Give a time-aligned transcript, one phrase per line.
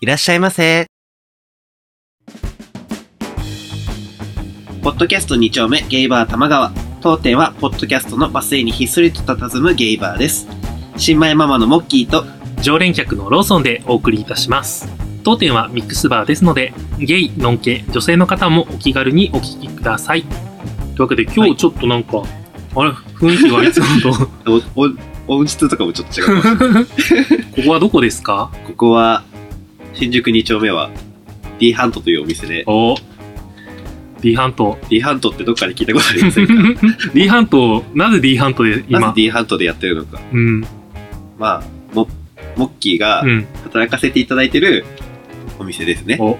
[0.00, 0.86] いらっしゃいませ。
[4.82, 6.72] ポッドキャスト2丁目ゲイバー玉川。
[7.00, 10.48] 当店はポッドキャストのバス停にひっそりと佇むゲイバーです。
[10.96, 12.24] 新米ママのモッキーと
[12.60, 14.88] 常連客のローソンでお送りいたします。
[15.22, 20.22] 当店はミックスバーですので、ゲイ、ノンケ、女性の方もお気軽にお聞きください。
[20.22, 20.32] とい
[20.98, 22.22] うわけで今はい日ちょっとなんか、
[22.76, 23.86] あれ、雰囲気がいつも
[24.44, 24.62] と、
[25.26, 26.24] 音質とかもちょっと違
[26.82, 26.86] う。
[27.56, 29.22] ここはどこですかここは、
[29.94, 30.90] 新宿2丁目は
[31.58, 32.96] D ハントというお店で、お
[34.20, 34.78] D ハント。
[34.88, 36.52] D ハントってどっかで聞いたことありませんか？
[37.14, 40.20] D ハント、なぜ D ハントでなぜ今、D ハントでやってるのか。
[40.32, 40.60] うん、
[41.38, 41.62] まあ、
[41.94, 42.08] も、
[42.56, 44.84] モッキーがうん、働かせていただいてる
[45.58, 46.16] お店ですね。
[46.20, 46.36] お、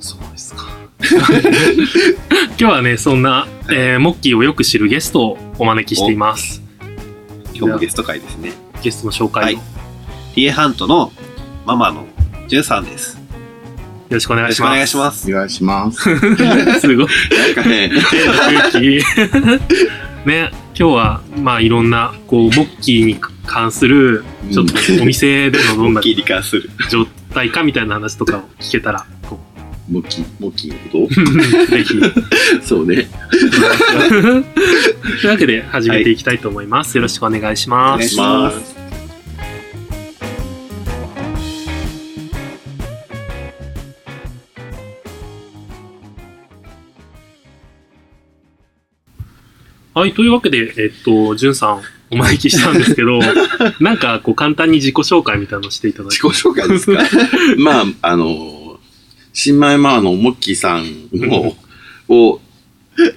[0.00, 0.64] そうですか。
[1.04, 6.62] 今日はね、そんな、えーモッキーをよく知るゲストをお招きしています。
[7.54, 8.52] 今日もゲスト会ですね。
[8.82, 9.64] ゲストの紹介を、はい
[10.34, 11.12] D ハントの
[11.64, 12.06] ママの
[12.48, 13.16] ジュンさんです。
[13.16, 13.20] よ
[14.10, 14.70] ろしくお願いします。
[14.74, 15.30] 願いします。
[15.30, 16.00] お願いします。
[16.80, 17.06] すごい。
[17.06, 17.90] なんかね、
[18.70, 19.02] 空気
[20.28, 26.70] ね今日はまあいろんなこうモッキーに関するちょっとお店でのどんなモッキーに関する。
[26.90, 29.40] 状態かみたいな話とかを聞けたらこ
[29.90, 32.06] モッキー、モッキーのこうぜひと
[32.64, 33.08] そうね。
[33.30, 38.83] というわけで始めていきたいと思います、よろしくお願いしおます願いします。
[49.94, 53.20] はいというわけでえっとじゅんさんお招きしたんですけど
[53.80, 57.02] なんかこう簡単に自己紹介みたいなのしていただいて自己紹介ですか？
[57.58, 58.78] まあ、あの、
[59.32, 60.84] 新米ママのモッキーさん
[61.30, 61.56] を、
[62.08, 62.40] を、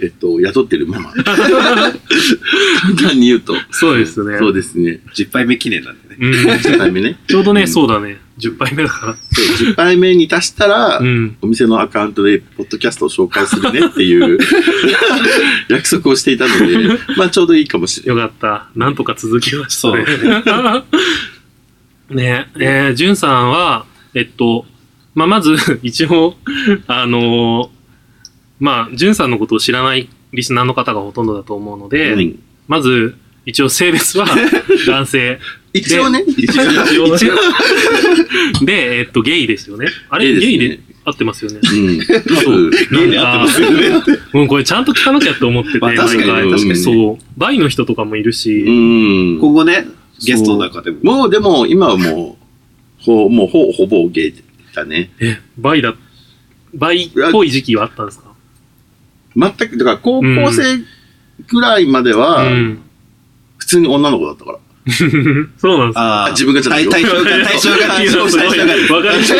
[0.02, 1.14] えっと、雇ってるママ。
[1.14, 1.36] 簡
[3.10, 3.56] 単に言うと。
[3.72, 5.00] そうですねそうですね。
[5.16, 6.16] 10杯目記念なんでね。
[6.20, 7.18] うん、10杯目ね。
[7.28, 14.38] ちょうどね、うんそうだね10杯目だかそう10杯目に達したら、らうんお店のアカウントでポッドキャストを紹介するねっていう
[15.70, 18.24] 約束をしていたので、まあちょうどいいかもしれない。
[18.24, 18.70] よかった。
[18.76, 20.06] なんとか続きましたね。
[22.10, 24.66] ねえ、ー、じゅんさんは、えっと、
[25.14, 26.38] まあ、まず、一応、
[26.88, 27.70] あのー
[28.60, 33.16] まあ、じゅんさんのことを知らないリスナーの方がほとんどだと思うので、うんまず、
[33.46, 34.28] 一応性別は
[34.86, 35.40] 男性。
[35.78, 36.64] 一応ね、一応
[37.16, 37.42] 一応ね
[38.64, 39.88] で、えっと、ゲイですよね。
[40.10, 41.60] あれ、ゲイで合ってますよね。
[41.64, 42.02] うん。
[42.04, 44.04] そうゲイで合ってますよね。
[44.34, 47.18] うん、これちゃんと聞かなきゃって思ってて、まあ確かに毎回確かにそう。
[47.38, 48.72] バイの人とかもいるし、う
[49.38, 49.40] ん。
[49.40, 49.88] 今後ね、
[50.26, 51.00] ゲストの中でも。
[51.04, 54.34] もうでも今はもう、ほもうほほぼゲイ
[54.74, 55.12] だね。
[55.20, 55.96] え、バイだ、
[56.74, 58.28] バイっぽい時期はあったんですか？
[59.36, 60.84] 全く、だから高校生
[61.48, 62.80] ぐらいまでは、うん。
[63.58, 64.60] 普通に女の子だったから。
[65.58, 68.96] そうなんですああ、自分がじゃないよ対対象が、対象が、 対象が、対象が。
[68.96, 69.36] わかりま した。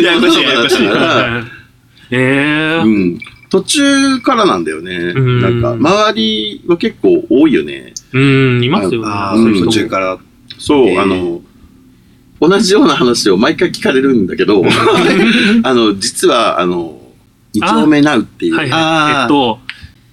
[0.00, 0.76] ややこしいややこしい。
[2.10, 3.18] えー、うん。
[3.50, 5.12] 途中からなんだよね。
[5.14, 7.92] うんなんか、周りは結構多いよね。
[8.12, 9.08] うん、いますよね。
[9.08, 10.18] ああ、うん途中から。
[10.58, 11.40] そう、えーあの、
[12.40, 14.64] 同じような話を毎回聞かれるんだけど、
[15.62, 17.00] あの、実は、あの、
[17.54, 19.22] 二丁目ナウっていう、はいあーはい。
[19.22, 19.60] えっと、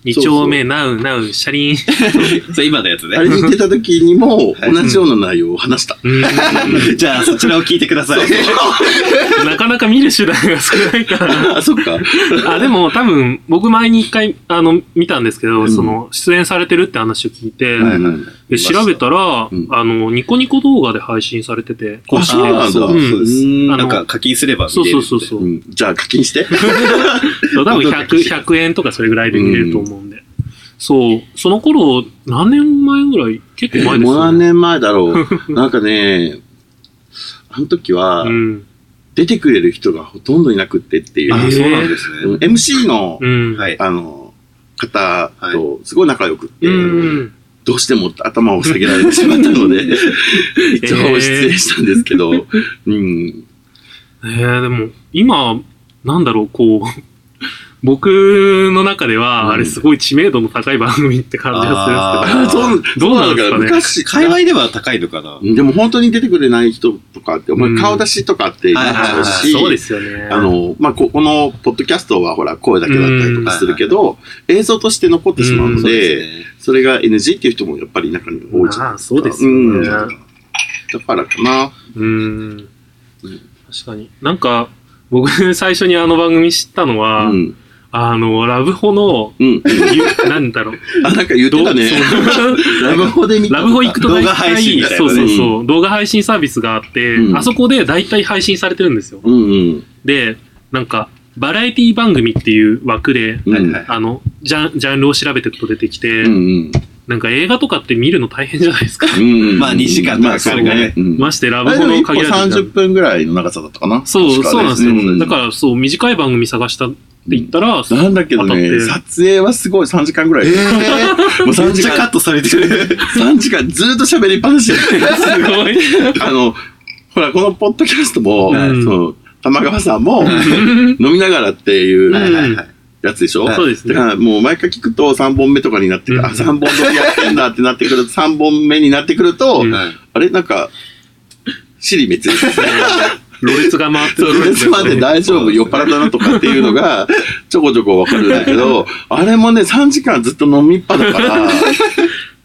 [0.03, 1.77] 二丁目、ナウ、ナウ、車輪。
[2.53, 3.21] それ今のやつねあ。
[3.21, 5.97] れに出た時にもはい同じような内容を話した。
[6.03, 6.23] うん
[6.97, 8.19] じゃあ、そちらを聞いてください。
[9.45, 11.57] なかなか見る手段が少ないから。
[11.57, 11.99] あ、そっか。
[12.45, 22.71] あ、でも多分、僕前に一回、あの、見たんですけど、うんその、出演されてるって話を聞いて、はいはいで調べたら、うんあの、ニコニコ動画で配信されてて、あ、そうなんだ。
[22.71, 23.31] そううんそうです。
[23.45, 25.07] うんあのなんか課金すれば見そうれるって。
[25.07, 25.43] そうそうそう。
[25.43, 26.45] うんじゃあ課金して。
[27.53, 28.07] そう多分 100、
[28.43, 30.21] 100円とかそれぐらいで見れると思うんで。
[30.77, 31.21] そう。
[31.35, 33.39] その頃、何年前ぐらい？
[33.55, 34.25] 結構前ですもうよね。
[34.25, 35.27] 何年前だろう。
[35.53, 36.39] なんかね、
[37.49, 38.63] あの時はう、ん。
[39.15, 41.33] 出てくれる人がほとんどいなくってっていう。
[41.33, 42.47] あ、えーそうなんですうんね。
[42.47, 43.55] MC の、うん。
[43.57, 43.79] はい。
[43.79, 44.33] あの、
[44.77, 47.31] 方とすごい仲良くって、うん。
[47.63, 49.83] どうしても頭を下げられてしまったので、
[50.81, 53.43] 一応失礼したんですけど、うん。
[54.23, 55.61] えー、でも、今、
[56.03, 57.01] なんだろう、こう、
[57.83, 63.65] 僕の中では、うんあれすごい知名度の高い番組って感じがあするんですけど、う、どうなんですかね？
[63.65, 65.39] 昔、界隈では高いのかな？
[65.41, 70.29] でも本当に出てくれない人とかって、顔出しとかってなっちゃうし、そうですよね。
[70.31, 74.17] あの、まあ、ここのポッドキャストはほら声だけだったりとかするけど、
[74.47, 76.51] 映像として残ってしまうので。
[76.61, 79.89] それが NG っていう人もやっぱり中に多いじゃそうですようんね。
[79.89, 81.71] だからかな。
[81.95, 82.69] うん。
[83.67, 84.11] 確かに。
[84.21, 84.69] なんか、
[85.09, 87.55] 僕最初にあの番組知ったのは、うん。
[87.93, 89.61] あの、ラブホの、うん。
[89.65, 90.75] ゆなんだろう。
[91.03, 91.89] あ、なんか言ってたね。
[92.81, 99.19] ラブホで見たラブホ行くと大動画配信みたいなねそうそうそう、動画配信サービスがあって、うんあそこで大体配信されてるんですよ。
[99.23, 99.83] うんうん。
[100.05, 100.37] で、
[100.71, 103.39] なんか、バラエティ番組っていう枠で、
[103.87, 106.71] あの、ジャン、ジャンルを調べていくと出てきて、うんうん。
[107.07, 109.07] なんか映画とかって見るの大変じゃないですか。
[109.17, 114.01] うん まあ2時間とかまあかかるからねましてラブあれでも1個ホの限られた時間30分ぐらいの長さだったかな。
[114.05, 114.91] そう、そうなんですよ。
[114.91, 116.89] うんだから、そう、短い番組探した
[117.21, 120.47] って言ったら、なんだけどね、撮影はすごい3時間ぐらい。
[120.47, 122.97] えー、もう3めっ時間、ちゃカットされてる。
[123.15, 124.77] 3時間ずーっと喋りっぱなしで。
[124.79, 124.89] す
[125.43, 125.77] ごい。
[126.19, 126.55] あの、
[127.13, 132.11] ほら、このポッドキャストも、うんそう、玉川さんも、飲みながらっていう。
[133.03, 133.95] やつでしょ、はいそうですね。
[133.95, 140.29] だからもう毎回聞くと3本目とかになってくる、うんあ、3本撮りやってんだってなってくると、3本目になってくると、うんはいあれ？
[140.29, 140.69] なんか、
[141.79, 142.67] 尻滅裂ですね。
[143.41, 147.07] ろれつが回ってるそれつまで大丈夫、酔っ払ったなとかっていうのが、
[147.49, 151.49] ちょこちょこわかるんだけど、あれもね、3時間ずっと飲みっぱだから、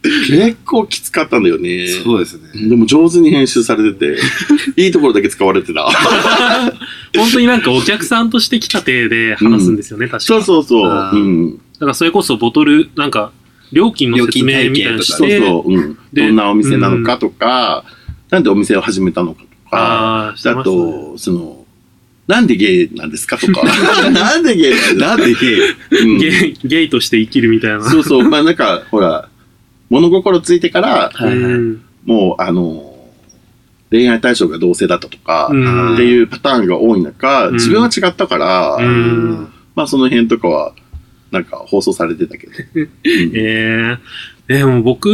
[0.02, 1.88] 結構きつかったんだよね。
[1.88, 2.68] そうですね。
[2.68, 4.18] でも上手に編集されてて、
[4.76, 5.84] いいところだけ使われてた。
[7.16, 11.10] 本当になんかお客さんとして来た体で話すんですよね、確かそうそうそう。
[11.12, 11.50] うん。
[11.52, 13.32] だからそれこそボトル、なんか、
[13.72, 15.72] 料金の説明みたいなのしそうて、そう。
[15.72, 15.98] うん。
[16.12, 17.84] でどんなお店なのかとか、
[18.30, 21.64] なんでお店を始めたのかとか、ああ、あと、その、
[22.26, 23.62] なんでゲイなんですかとか、
[24.10, 25.60] なんでゲイ なんでゲイ？
[26.02, 26.18] うん。
[26.18, 27.82] ゲイゲイとして生きるみたいな。
[27.88, 28.24] そうそう。
[28.28, 29.28] まあなんか、ほら、
[29.90, 31.36] 物心ついてから、はいはい。
[31.36, 32.94] うんもう、あの、
[33.90, 35.94] 恋愛対象が同性だったとか、うん。
[35.94, 37.54] っていうパターンが多い中、うん。
[37.54, 39.48] 自分は違ったから、うん。
[39.74, 40.72] まあその辺とかは、
[41.32, 42.52] なんか放送されてたけど。
[42.78, 42.90] うん。
[43.34, 43.98] え
[44.48, 45.08] えでも僕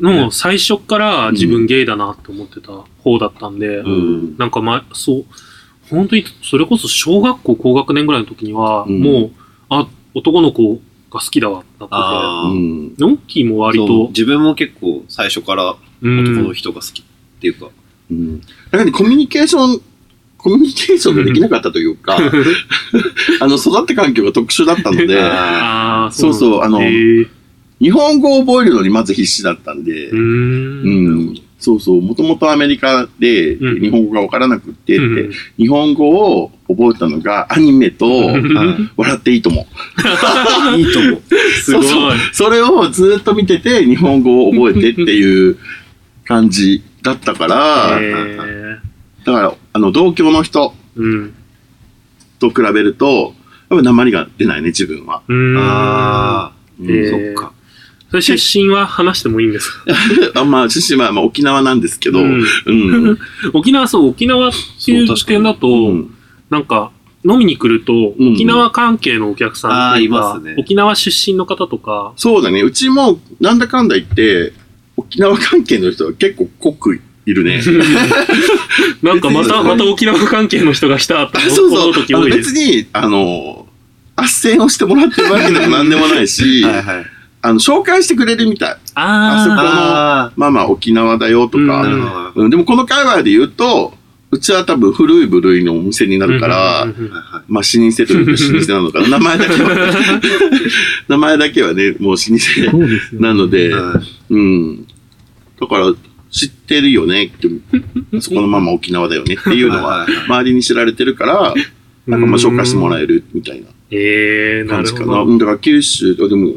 [0.00, 4.36] の最初から自分ゲイだなって思ってた方だったんで、うん。
[4.38, 5.24] なんかま、そう、
[5.88, 9.00] 本当にそれこそ小学校高学年ぐらいの時には、うん。
[9.02, 9.30] もう、
[9.68, 10.74] あ、男の子
[11.10, 12.50] が好きだわ、なってあー。
[12.52, 13.02] うんて。
[13.02, 16.20] ノッキーも割と、自分も結構最初からうん。
[16.20, 17.04] 男の人が好きっ
[17.40, 17.68] ていうか、
[18.10, 18.40] うん。
[18.40, 19.80] だからね、コミュニケーション、
[20.38, 22.16] コミュニケーションができなかったというか、
[23.40, 26.80] あの、育って環境が特殊だったので、ああ、そうそうあの
[27.80, 31.34] 日本語を覚えるのにまず必死だったんで、うん。
[31.60, 39.66] そうそう、もともとアメリカでうん日本語がわからなくってって、うん日本語を覚えたのがアニメと、うん笑っていいとも。
[40.76, 41.22] いいと思う。
[41.62, 41.84] すごい。
[41.84, 45.58] そうそうそれをずっと見てて、日本語を覚えてっていう
[46.24, 48.78] 感じだったから、へ
[49.24, 50.74] だから、あの、同郷の人。
[52.40, 53.34] と比べると、
[53.70, 55.22] やっぱ鉛が出ないね、自分は。
[55.28, 55.56] うん。
[55.58, 57.52] あうんそっか。
[58.10, 59.84] それ出身は話してもいいんですか？
[60.40, 62.22] あまあ、出身はまあ沖縄なんですけど、う
[62.66, 63.18] うんん。
[63.54, 64.52] 沖縄、そう、沖縄っ
[64.84, 66.14] ていう視点だと、うん
[66.50, 66.90] なんか、
[67.24, 72.62] 飲みに来ると、うん沖縄関係のお客さんっていうか、あーいますね沖縄出身の方とか、そうだね。
[72.62, 74.52] うちも、なんだかんだ言って、
[74.96, 77.62] 沖縄関係の人は結構濃くいるね。
[79.02, 82.52] なんかまた、また沖縄関係の人が来たってそう思そう時多いです。
[82.52, 83.66] 別に、あの、
[84.16, 87.06] 斡旋をしてもらってるわけでもなんでもないし、はいはい。
[87.42, 88.76] あの、紹介してくれるみたい。
[88.94, 92.32] あそこああまあまあ沖縄だよとか。
[92.34, 93.94] うんでもこの界隈で言うと、
[94.32, 96.28] うちは多分古い部類のお店になあ。
[96.28, 96.86] るから、
[97.48, 99.08] まあ老舗というか老舗なのかな。
[99.08, 99.92] 名前だけは、
[101.08, 104.00] 名前だけはね、もう老舗なので、は
[104.30, 104.86] いうん。
[105.60, 105.92] だから、
[106.30, 107.48] 知ってるよねって、
[108.20, 111.54] そこのまま沖縄だよねっていうのは周りに知られてるから、
[112.06, 115.04] なんかまあ紹介してもらえるみたいなええな感じかな。
[115.06, 115.32] るほど。
[115.32, 116.54] うんだから九州、あでも、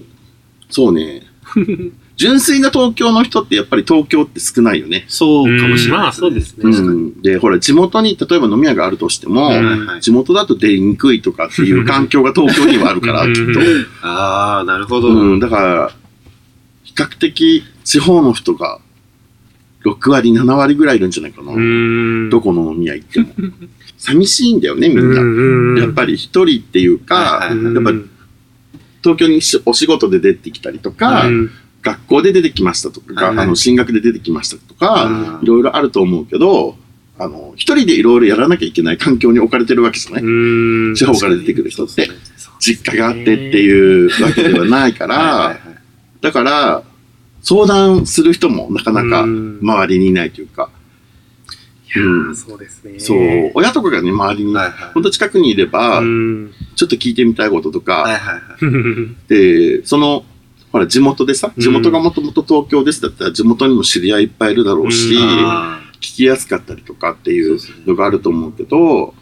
[0.73, 1.21] そうね。
[2.17, 5.05] 純粋な東京の人ってやっぱり東京って少ないよね。
[5.07, 6.63] そうかもしれないまあそうですね。
[6.63, 7.21] うん。
[7.21, 9.51] で、ほら、地元に例えば飲み屋があるとしても、
[9.99, 13.59] 地元だと出にくいとかっていう環境が東京にはあるから、うんきっと。
[14.01, 15.09] ああ、なるほど。
[15.09, 15.91] うん、だから、
[16.83, 18.79] 比較的地方の人が
[19.85, 21.51] 6割、7割ぐらいいるんじゃないかな。
[21.51, 22.29] うん。
[22.29, 23.27] どこの飲み屋行っても。
[23.97, 25.21] 寂しいんだよね、みんな。
[25.21, 27.91] うんやっぱり一人っていうか、やっぱ
[29.03, 31.51] 東京にしお仕事で出てきたりとか、うん。
[31.81, 35.43] 学校で出てきましたとか、あの進学で出てきましたとか、うん。
[35.43, 36.77] いろいろあると思うけど、
[37.19, 40.95] あの、一人でいろいろやらなきゃいけない環境に置かれてるわけじゃない、うん。
[40.95, 42.09] 地方から出てくる人って。
[42.59, 45.59] 実家があってっていうわけではないから、
[46.21, 46.83] だから、
[47.41, 49.59] 相談する人もなかなかうん。
[49.61, 50.69] 周りにいないというか、
[51.95, 52.99] うんそうですね。
[52.99, 56.51] そう、親とかがね、周りに、はいはいほんと近くにいれば、うん。
[56.75, 59.15] ちょっと聞いてみたいこととか、はいはいはい。
[59.29, 60.25] で、その、
[60.71, 67.57] ほら、地元でさ、うん地元がもともと東京ですだったら、地元にも知り合いいっぱいいるだろうし、うんあ聞きやすかったりとかっていう
[67.87, 69.13] のがあると思うけど、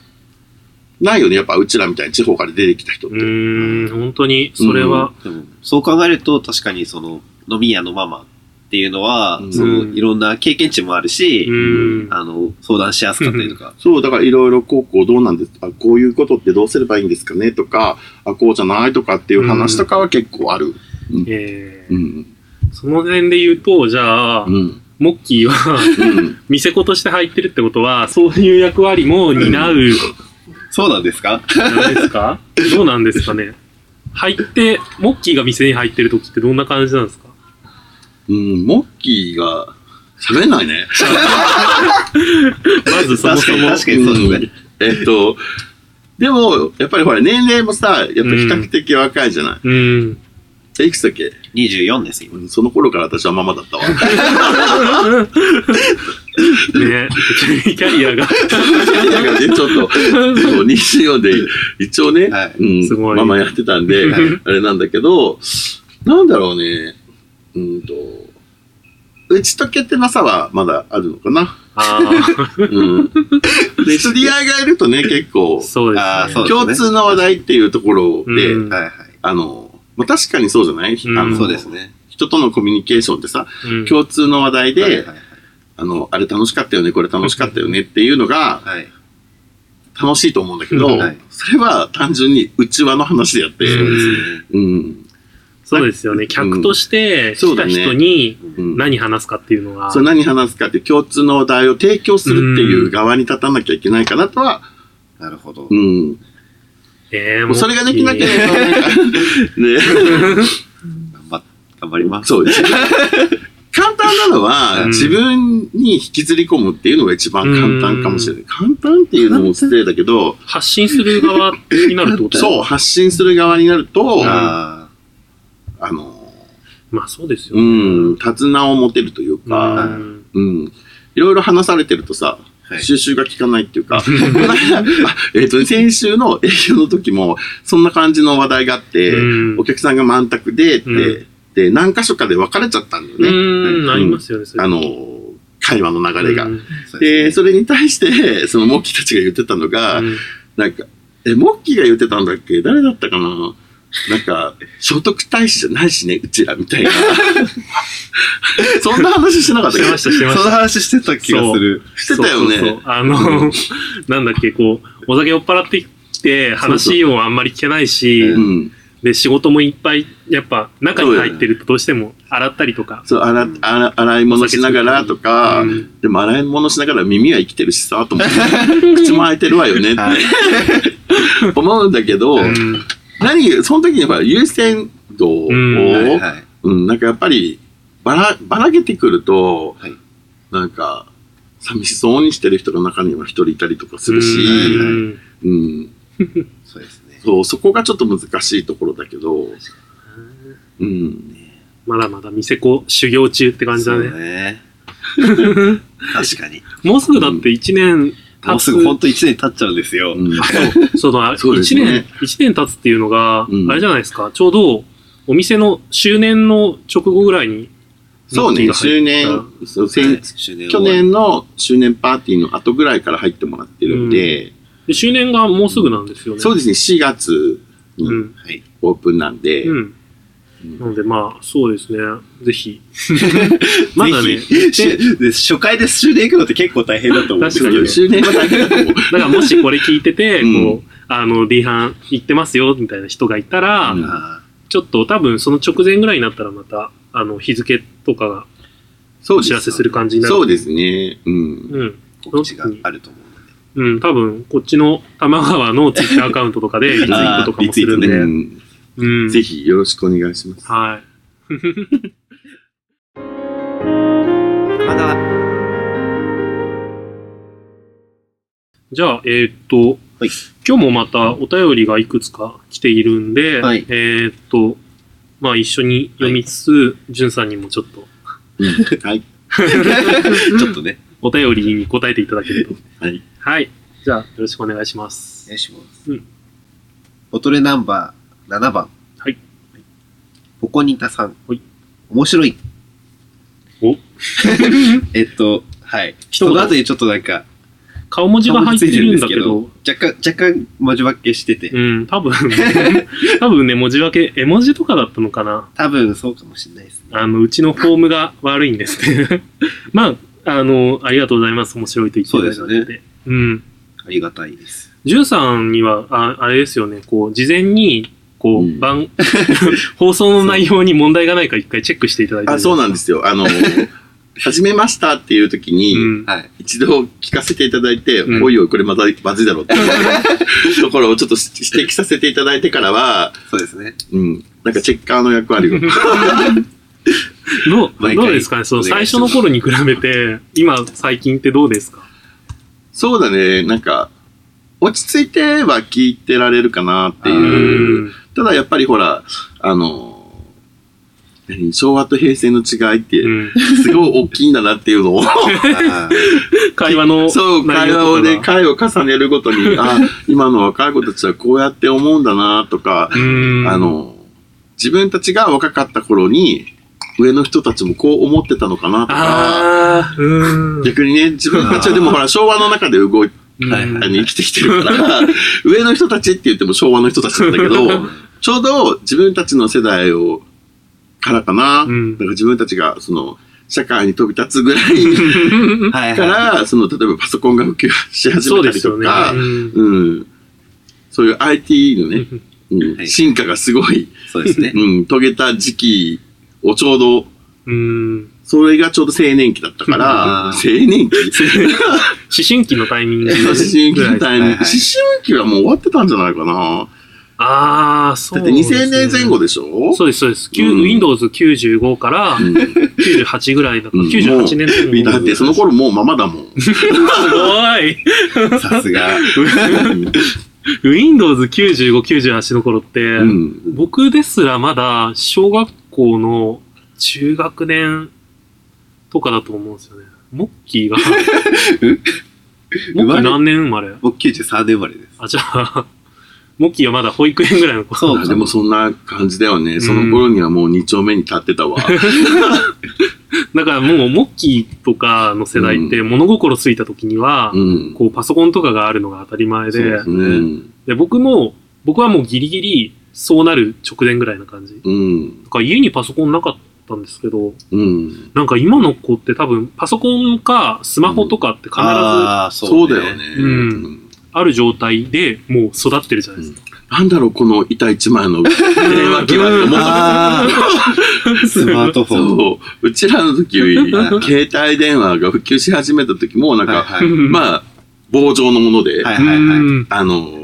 [0.99, 1.35] ないよね。
[1.35, 3.17] やっぱうちらみたいに地方から出てきた人って。
[3.17, 5.13] うーん、本当に、それは、
[5.61, 8.25] そう考えると確かにその飲み屋のママ
[8.71, 9.53] っていうのは、うん。
[9.53, 20.73] そのいろんな経験値もあるし、うーん、あの相談しやすかったりとか、そう、だからいろいろこうこうどうなんですかこういうことってどうすればいいんですかねとか、あ、こうじゃないとかっていう話とかは結構ある。
[21.27, 22.25] えーうん。
[22.71, 24.81] その点で言うと、じゃあ、うん。
[24.99, 25.75] モッキーは、
[26.15, 26.37] うん。
[26.47, 29.75] 店子として入ってるってことは、そういう役割も担う、
[30.69, 31.41] そうなんですか？
[31.57, 32.39] なんですか？
[32.73, 33.53] どうなんですかね？
[34.13, 37.20] 入って、モッキーが店に入ってる時ってどんな感じなんですか？
[38.31, 39.75] うん、モッキーが
[40.19, 40.87] 喋んないね。
[42.89, 43.69] まずそもそも。
[43.69, 44.37] 確かにそうですね。
[44.37, 45.37] うんえっと、
[46.17, 49.59] でも、やっぱりほら、年齢もさ、やっぱ比較的若いじゃない。
[49.63, 50.17] うん。
[50.79, 53.83] えいくつだっけ？24ですようんその頃から私はママだったわ。
[56.73, 57.09] ね
[57.63, 58.23] キャリアが。
[58.23, 58.35] だか
[59.21, 59.89] らね、ちょっと、そう
[60.65, 61.33] 24で、
[61.79, 65.39] 一応ね、はいうんすごいママやってたんで、は いあれなんだけど、
[66.05, 66.95] なんだろうね、
[67.55, 67.93] うんと、
[69.29, 71.57] 打ち解けてなさはまだあるのかな？
[71.75, 71.99] あ
[72.57, 73.09] うん。
[73.85, 76.09] で、知り合いがいるとね、 結構あ、、そうですね。
[76.09, 78.91] あーそう共通の話題っていうところで、うんはいはい。
[79.21, 81.93] あの、まあ、確かにそうじゃない、うんあのそうですね。
[82.09, 85.15] 人とのコミュニケーションってさ、うん共通の話題で、はいはいはい
[85.77, 88.87] あの、あれ楽しかったよね、これ楽しかったよねっていうのがはい。
[90.01, 94.15] 楽しいと思うんだけど、うんはいそれは単純に内輪の話であって、うんそうですね。
[94.51, 95.00] うん。
[95.77, 96.27] そうですよね。
[96.27, 98.77] 客として来たそうだね人にうん。
[98.77, 99.89] 何話すかっていうのが。
[99.91, 104.61] そう何話すかっていう共通の話題を提供するっていう側に立たなきゃいけないかなとは、
[105.17, 105.67] なるほど。
[105.69, 106.17] うん。
[107.11, 109.77] えーもうそれができなければ、ね、
[111.13, 111.43] 頑張
[111.79, 112.27] 頑張ります。
[112.27, 112.61] そうです。
[113.71, 118.43] 簡単なのは、うん自分に引きずり込むっていうのが一番簡単かもしれない。
[118.45, 121.53] 簡単っていうのも失礼だけど、発信する側
[121.87, 124.21] になるってことそう、発信する側になると、
[125.81, 126.33] ああの、
[126.91, 128.11] まあそうですようね。
[128.13, 130.71] ん、手綱を持てるといううか、んうん、
[131.15, 132.37] いろいろ話されてるとさ、
[132.69, 132.83] あ、はい。
[132.83, 134.83] 収集が効かないっていうか、この間あ
[135.33, 143.85] えっ、と、先週の営業の時も、そんな感じの話題があって、うんお客さんが満卓で、って、うんで、何箇所かで分かれちゃったんだようね。
[143.85, 144.45] ん、ありますよね。
[144.57, 144.81] あの、
[145.59, 146.45] 会話の流れが。
[146.45, 146.61] うん
[146.99, 150.17] で、そそれに対して、 そのモッキーたちが言ってたのが、うん
[150.57, 150.85] なんか、
[151.25, 152.61] え、モッキーが言ってたんだっけ？
[152.61, 153.53] 誰だったかな？
[154.09, 156.89] なんか、聖徳太子じゃないしね、うちら、みたいな。
[158.81, 159.83] そんな話してなかったっけ？
[159.83, 160.51] してました、してました。
[160.51, 161.81] 話してた気がする。
[161.95, 162.55] してたよね。
[162.57, 163.51] そうそうそうあの、
[164.07, 168.71] なんだっけ、こう、お酒酔っ払ってきて、話をあんまり聞けないし、うん。
[169.03, 173.01] で、仕事もいっぱい、やっぱ、中に入ってるとどうしても洗ったりとか。
[173.05, 180.19] そう、洗、洗洗い物しながらとか、うんでも洗い物しながら耳は生きてるしさ、と思って、口も開いてるわよねってはい
[181.55, 182.85] 思うんだけど、うん
[183.21, 186.43] 何、その時にほら、優先度を、うんはいはい。
[186.63, 187.59] うん、なんかやっぱり、
[188.03, 189.93] ばら、ばらけてくると、はい
[190.51, 191.07] なんか、
[191.59, 194.37] 寂しそうにしてる人が中には一人いたりとかするし、
[194.73, 195.89] うんうん、
[196.65, 197.21] そうですね。
[197.23, 199.47] そう、そこがちょっと難しいところだけど、
[200.79, 201.37] うん、
[201.85, 204.09] まだまだ店子修行中って感じだそうね。
[204.09, 204.61] ね。
[206.13, 206.61] 確かに。
[206.83, 208.13] もうすぐだって1年。
[208.45, 210.15] もうすぐ本当1年経っちゃうんですよ。
[210.17, 210.33] うん。
[210.39, 210.43] あ
[210.97, 213.71] そう、そうです1年ね、一年経つっていうのがう、ん。
[213.71, 214.83] あれじゃないですか、ちょうど、
[215.27, 217.69] お店の周年の直後ぐらいに、
[218.27, 219.27] そうね、周年、
[219.65, 224.53] そう去年の周年パーティーの後ぐらいから入ってもらってるんで、
[224.87, 226.39] で周年がもうすぐなんですよね。
[226.39, 227.59] そうですね、4月
[227.97, 228.33] にうん。
[228.35, 228.63] はい。
[228.81, 229.93] オープンなんで、うん。
[230.63, 231.99] なので、まあ、そうですね。
[232.43, 232.81] ぜひ。
[233.95, 234.39] まだね、
[235.31, 237.89] 初回で終電行くのって結構大変だと思うんですけど確かに。
[237.89, 238.87] 周年は大変だと思う。
[238.93, 243.95] だからもしこれ聞いてて、うんこう、あの、D 班行ってますよ、みたいな人がいたら、
[244.69, 248.45] ちょっと多分その直前ぐらいになったらまた、あの、日付とかが
[249.29, 250.35] お知らせする感じになる。
[250.35, 251.19] そうですね。
[251.25, 251.33] うん。
[251.33, 251.37] う
[251.83, 251.95] ん。
[252.23, 253.21] ー告知があると思う。
[253.73, 258.61] うん、多分、こっちの玉川のツイッターアカウントとかでリツイートとかもするんで。
[258.97, 259.29] うんうん。
[259.29, 260.65] ぜひよろしくお願いします。
[260.65, 261.03] はい。
[264.79, 265.15] 玉川。
[268.91, 270.29] じゃあ、えーっと、はい
[270.67, 274.77] 今日もまたお便りがいくつか来ているんで、はいえーっと、
[275.39, 278.07] まあ一緒に読みつつ、じゅんさんにもちょっと
[278.59, 278.67] うん
[279.01, 279.21] はい。
[280.59, 282.75] ちょっとね、お便りに答えていただけると。
[283.03, 283.21] はい。
[283.39, 283.69] はい。
[284.05, 285.49] じゃあ、よろしくお願いしますお。
[285.49, 286.11] 願いします。
[286.11, 286.23] うん
[287.31, 288.20] ボトルナンバー
[288.51, 288.89] 7番。
[289.17, 289.37] はい。
[290.59, 291.35] ポコニタさん。
[291.47, 291.61] はい。
[292.09, 292.57] 面白い。
[293.81, 293.95] お
[295.15, 296.15] えっと、はい。
[296.29, 297.45] 一言その後にちょっとなんか、
[298.09, 302.33] 顔文字が入ってるんだけど、若干、若干文字分けしてて、うん、多分、
[303.39, 305.69] 多分ね、文字分け、絵文字とかだったのかな？
[305.75, 307.05] 多分そうかもしれないですね。
[307.11, 309.43] あの、うちのフォームが悪いんですね。
[309.93, 311.77] まあ、あの、ありがとうございます。
[311.77, 313.01] 面白いと言っていただいたのそうですで。
[313.27, 313.63] うん。
[314.05, 314.91] ありがたいです。
[315.05, 318.11] ジュンさんには、ああれですよね、こう、事前に、
[318.41, 319.07] こう、うん番、
[319.97, 322.51] 放送の内容に問題がないか一回チェックしていただいて。
[322.51, 323.27] あ、そうなんですすよ。
[323.27, 323.45] あの、
[324.39, 326.25] 始めましたっていう時に、うん。
[326.25, 326.49] はい。
[326.57, 329.81] 一度聞かせていただいて、うんおいおい、これまたまずいだろうっていう
[330.81, 331.49] ところをちょっと指
[331.89, 333.93] 摘させていただいてからは、そうですね。
[334.11, 335.79] うん、なんかチェッカーの役割を。
[335.79, 335.87] ど
[337.87, 338.63] う、どうですかね？
[338.63, 341.99] その最初の頃に比べて、今、最近ってどうですか？
[342.91, 344.09] そうだね、なんか、
[344.79, 348.11] 落ち着いては聞いてられるかなってういう。
[348.31, 348.35] ん。
[348.35, 349.23] ただやっぱりほら、
[349.59, 350.21] あの、
[351.47, 353.51] 何昭和と平成の違いってう、ん。
[353.83, 356.09] すごい大きいんだなっていうのを、あ
[356.75, 359.97] 会話のそう、会話をね、回を重ねるごとに、 あ、
[360.27, 363.67] 今の若い子たちはこうやって思うんだなとか、うん。
[363.67, 364.15] あ、の、
[364.77, 366.65] 自分たちが若かった頃に、
[367.19, 370.15] 上の人たちもこう思ってたのかなとか。
[370.85, 375.21] 逆にね、自分たちはでもほら、昭和の中で動いて、うんはいあの生きてきてるから、
[375.63, 378.09] 上の人たちって言っても昭和の人たちなんだけど、
[378.41, 380.41] ちょうど自分たちの世代を、
[381.19, 381.83] からかな。
[381.83, 383.37] うんだから自分たちが、その、
[383.67, 384.95] 社会に飛び立つぐらい
[386.15, 388.71] かはら、その、例えばパソコンが普及し始めた。
[388.71, 390.27] りとか、うんうん。
[391.09, 394.07] そういう IT のね、うんはい進化がすごい、い。
[394.31, 394.71] そうですね。
[394.75, 396.19] うん、遂げた時期
[396.63, 397.27] をちょうど、
[397.67, 398.27] うん。
[398.51, 400.51] それがちょうど青年期だったから、あ青
[400.85, 401.15] 年期？
[402.35, 406.85] 思春期のタイミング思春期のタイミング、思春期はもう終わってたんじゃないかな。
[407.37, 408.77] ああ、そだってうですね。
[408.79, 409.93] 2000年前後でしょ？
[409.95, 410.51] そうです、そうです。
[410.53, 415.11] ううん Windows 95からうん98ぐらいだから、うん98年前後。
[415.11, 416.45] だってその頃もうママだもん。
[416.59, 416.75] すご
[417.79, 417.95] い
[418.59, 419.17] さすが。
[420.83, 423.61] !Windows 95、98の頃って、うん。
[423.75, 426.61] 僕ですらまだ小学校の
[426.99, 428.09] 中学年
[429.11, 430.05] とかだと思うんですよね。
[430.31, 430.97] モッキーが。
[432.95, 433.89] モッキー何年生まれ？
[434.01, 435.07] 僕93年生まれです。
[435.19, 435.85] あ、じゃあ、
[436.57, 437.95] モッキーはまだ保育園ぐらいの子。
[437.95, 439.81] そうあでもそんな感じだよね。
[439.81, 441.77] その頃にはもう2丁目に立ってたわ。
[443.55, 447.93] だからもうモッキーとかの世代って物心ついた時には、うん。
[447.93, 450.71] こうパソコンとかがあるのが当たり前でそうです、うん。
[450.85, 454.79] で僕も、僕はもうギリギリそうなる直前ぐらいな感じ。
[454.83, 455.43] うん。
[455.43, 456.57] だから家にパソコンなかっ
[456.91, 458.31] たんですけど、うん。
[458.33, 463.23] なんか今の子って多分パソコンかスマホとかって必ずあああ、そうだよね。
[463.37, 464.01] うん
[464.45, 466.61] る状態でもう育ってるじゃないですか。
[466.89, 468.53] なんだろう、この板一枚の電
[469.11, 470.47] 話機はって思ったああ、
[471.47, 472.29] スマートフォン。
[472.29, 472.87] そう。
[472.87, 473.59] うちらの時、
[474.21, 477.63] 携帯電話が普及し始めた時も、なんか、はいはいまあ、
[478.09, 479.37] 棒状のもので、はいはいはい。
[479.37, 480.40] うんあの、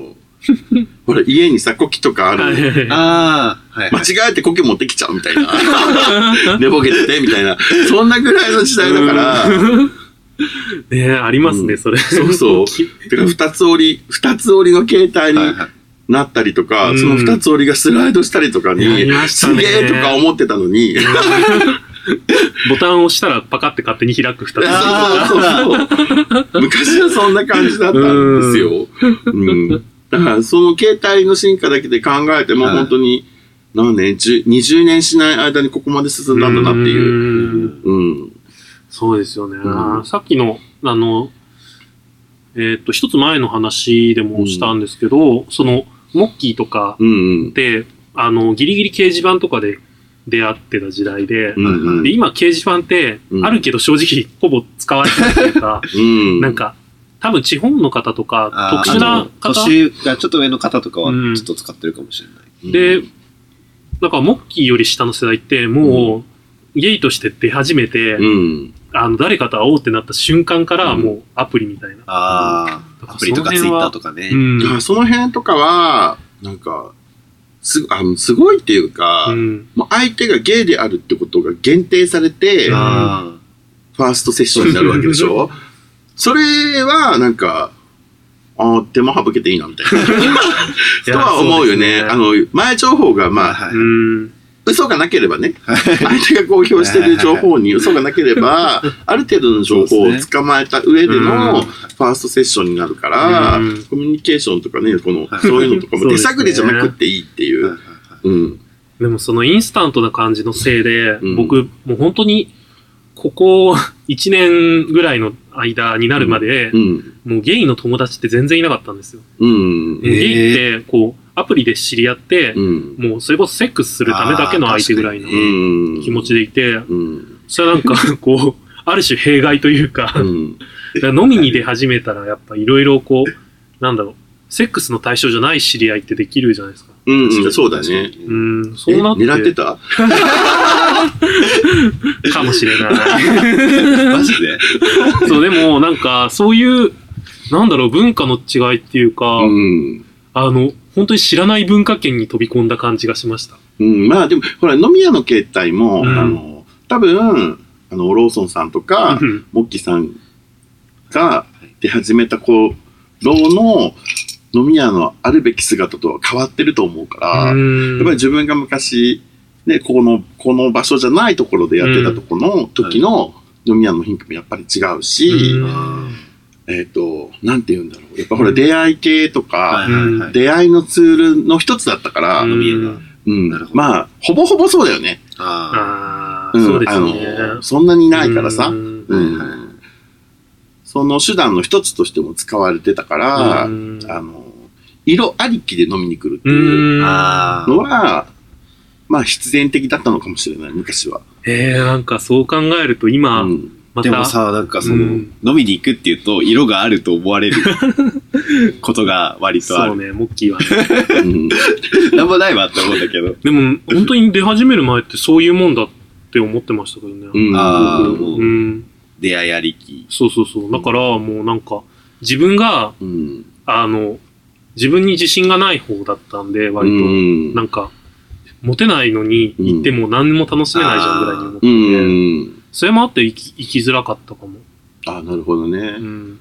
[1.06, 2.88] ほら、家にさ、コキとかある。
[2.90, 5.48] ああ、はい間違えてコキ持ってきちゃうみたいな。
[6.60, 7.58] 寝ぼけてて、みたいな。
[7.88, 9.48] そんなぐらいの時代だから、
[10.90, 11.78] ねえ、ありますね、うん。
[11.78, 11.98] それ。
[11.98, 12.66] そうそう。
[13.10, 15.56] てか二つ折り、二つ折りの携帯に
[16.08, 17.00] なったりとか、うん。
[17.00, 20.96] その二つ折りがスライドしたりとかに、すげえとか思ってたのに、
[22.70, 24.64] ボタンを押したらパカって勝手に開く二つ。
[24.66, 26.62] あそうそうそう。
[26.62, 28.88] 昔はそんな感じだったんですよ。
[29.26, 29.84] うん。
[30.10, 33.26] だから、その携帯の進化だけで考えても、はい本当に、
[33.74, 37.82] 何年、10 20年しない間にここまで進んだんだなっていう。
[37.84, 38.32] うんうん。
[38.90, 39.58] そうですよね。
[39.58, 41.30] うんさっきの、あの、
[42.56, 49.78] えーっと、一つ前の話でもしたんですけど、その、モッキーとかうんって、あの、ギリギリ掲示板とかで
[50.28, 51.66] 出会ってた時代で、うん。
[51.66, 56.42] うんで今掲示板ってう、んあるけど正直ほぼ使われてないというか、うん。
[56.42, 56.76] なんか、
[57.20, 59.54] 多分地方の方とか特殊な方？
[59.68, 62.36] 年がちょっと上の方とかはうんちょっと使ってるかもしれな
[62.70, 62.72] い。
[63.02, 63.08] で、
[64.02, 66.24] だからモッキーより下の世代っても
[66.76, 68.24] う、ゲイとして出始めて、う
[68.68, 68.74] ん。
[68.94, 72.04] あの、誰かと会おうってなった瞬間からうんもうアプリみたいな。
[72.06, 74.36] あだあ、らアプリとかツイッターとかねう。
[74.78, 74.82] ん。
[74.82, 76.92] その辺とかは、なんか、
[77.64, 79.68] すあのすごいっていうか、うん。
[79.76, 85.50] もう相手がゲイであるってことが限定されて、フあァーストセッションになるわけでしょ？
[86.18, 87.72] それは、なんか、
[88.58, 90.06] ああ、手間省けていいな、みたいな。
[91.14, 92.02] とは思うよね。
[92.02, 94.34] あの、前情報が、あ、まあ、はいうん。
[94.66, 101.24] 嘘がなければね、相手が公表してる情報に嘘がなければ、ある程度の情報を捕まえた上でうん。
[101.24, 107.78] のファーストセッションになるからうん、コミュニケーションとかね、このはい、そういうのとかも手探りじゃなくていいっていう。
[109.00, 111.36] でもそのインスタントな感じのせいで、うん。
[111.38, 112.54] 僕、もう本当に、
[113.16, 113.76] ここ
[114.10, 117.14] 1年ぐらいの間になるまで、うん。
[117.26, 119.22] もうゲイの友達って全然いなかったんですよ。
[119.40, 120.02] うん。
[120.02, 122.96] ゲイって、こう、アプリで知り合って、うん。
[122.98, 126.02] もうそれこそセックスするためだけの相手ぐらいのうん。
[126.02, 127.40] 気持ちでいて、うん。
[127.48, 130.58] それはなんか、 こう、ある種弊害というか、うん。
[130.96, 134.16] だから飲みに出始めたらやっぱいろいろこう、なんだろう、
[134.50, 136.92] セックスの対象じゃない知り合いってできるじゃないですか。
[137.08, 138.12] うん、うん、そうだね。
[138.28, 139.24] うん、そうなって。
[139.24, 139.78] え狙ってた？
[142.32, 142.94] かもしれない。
[144.12, 144.60] マジで？
[145.28, 146.92] そう、でもなんか、そういう、
[147.52, 150.04] なんだろう、文化の違いっていうか、うん。
[150.34, 153.58] あの、本当に知らない文化圏に飛び込んだ感じがしました。
[153.80, 157.58] うん、まあでも、ほら、飲み屋の形態も、うんあの、多分、
[157.90, 160.10] あの、ローソンさんとかう、んモッキーさん
[161.12, 161.46] が
[161.80, 162.76] 出始めた頃
[163.22, 163.94] の
[164.58, 169.22] 飲み屋のあるべき姿とは変わってると思うから、やっぱり自分が昔、
[169.66, 176.16] ね、この、この場所じゃないところでやってたところの時の飲み屋の雰囲気もやっぱり違うし、うん。
[176.68, 178.20] えっ、と、なんて言うんだろう。
[178.20, 180.34] やっぱほら、出会い系とか、はいはいはい。
[180.34, 182.52] 出会いのツールの一つだったから、うん。
[182.54, 183.00] 飲み屋が。
[183.26, 183.50] うん。
[183.50, 183.76] なるほど。
[183.76, 185.22] まあ、ほぼほぼそうだよね。
[185.38, 187.56] ああそうですあね。
[187.56, 189.80] の、そんなにないからさ、うん。
[190.84, 194.00] その手段の一つとしても使われてたから、うん。
[194.10, 194.47] あの、
[195.08, 197.04] 色ありきで飲みに来るってういうん。
[197.04, 197.64] あ。
[197.66, 198.28] あのは、
[199.08, 201.22] まあ必然的だったのかもしれない、昔は。
[201.46, 207.58] えー、なんかそう考えると今、うんまた、でもさ、なんかその、うん飲みに行くっていうと、色があると思われる
[208.82, 209.92] ことが割とある。
[209.94, 210.66] そうね、モッキーはね。
[211.24, 211.50] うん
[212.18, 213.36] なんもないわって思うんだけど。
[213.42, 215.88] でも、本当に出始める前ってそういうもんだっ
[216.32, 217.28] て思ってましたけどね。
[217.34, 218.84] うんああ、うんもう、うん。
[219.20, 220.06] 出会いありき。
[220.10, 220.72] そうそうそう。
[220.72, 221.82] だから、もうなんか、
[222.22, 224.20] 自分が、うんあの、
[224.78, 227.92] 自分に自信がない方だったんで、割と、うんなんか、
[228.62, 232.58] モテないのに行っても何も楽しめないじゃんぐらいに思って。
[232.72, 234.60] それもあって生き生きづらかったかも。
[235.08, 236.02] あなるほどねう。
[236.02, 236.40] ん。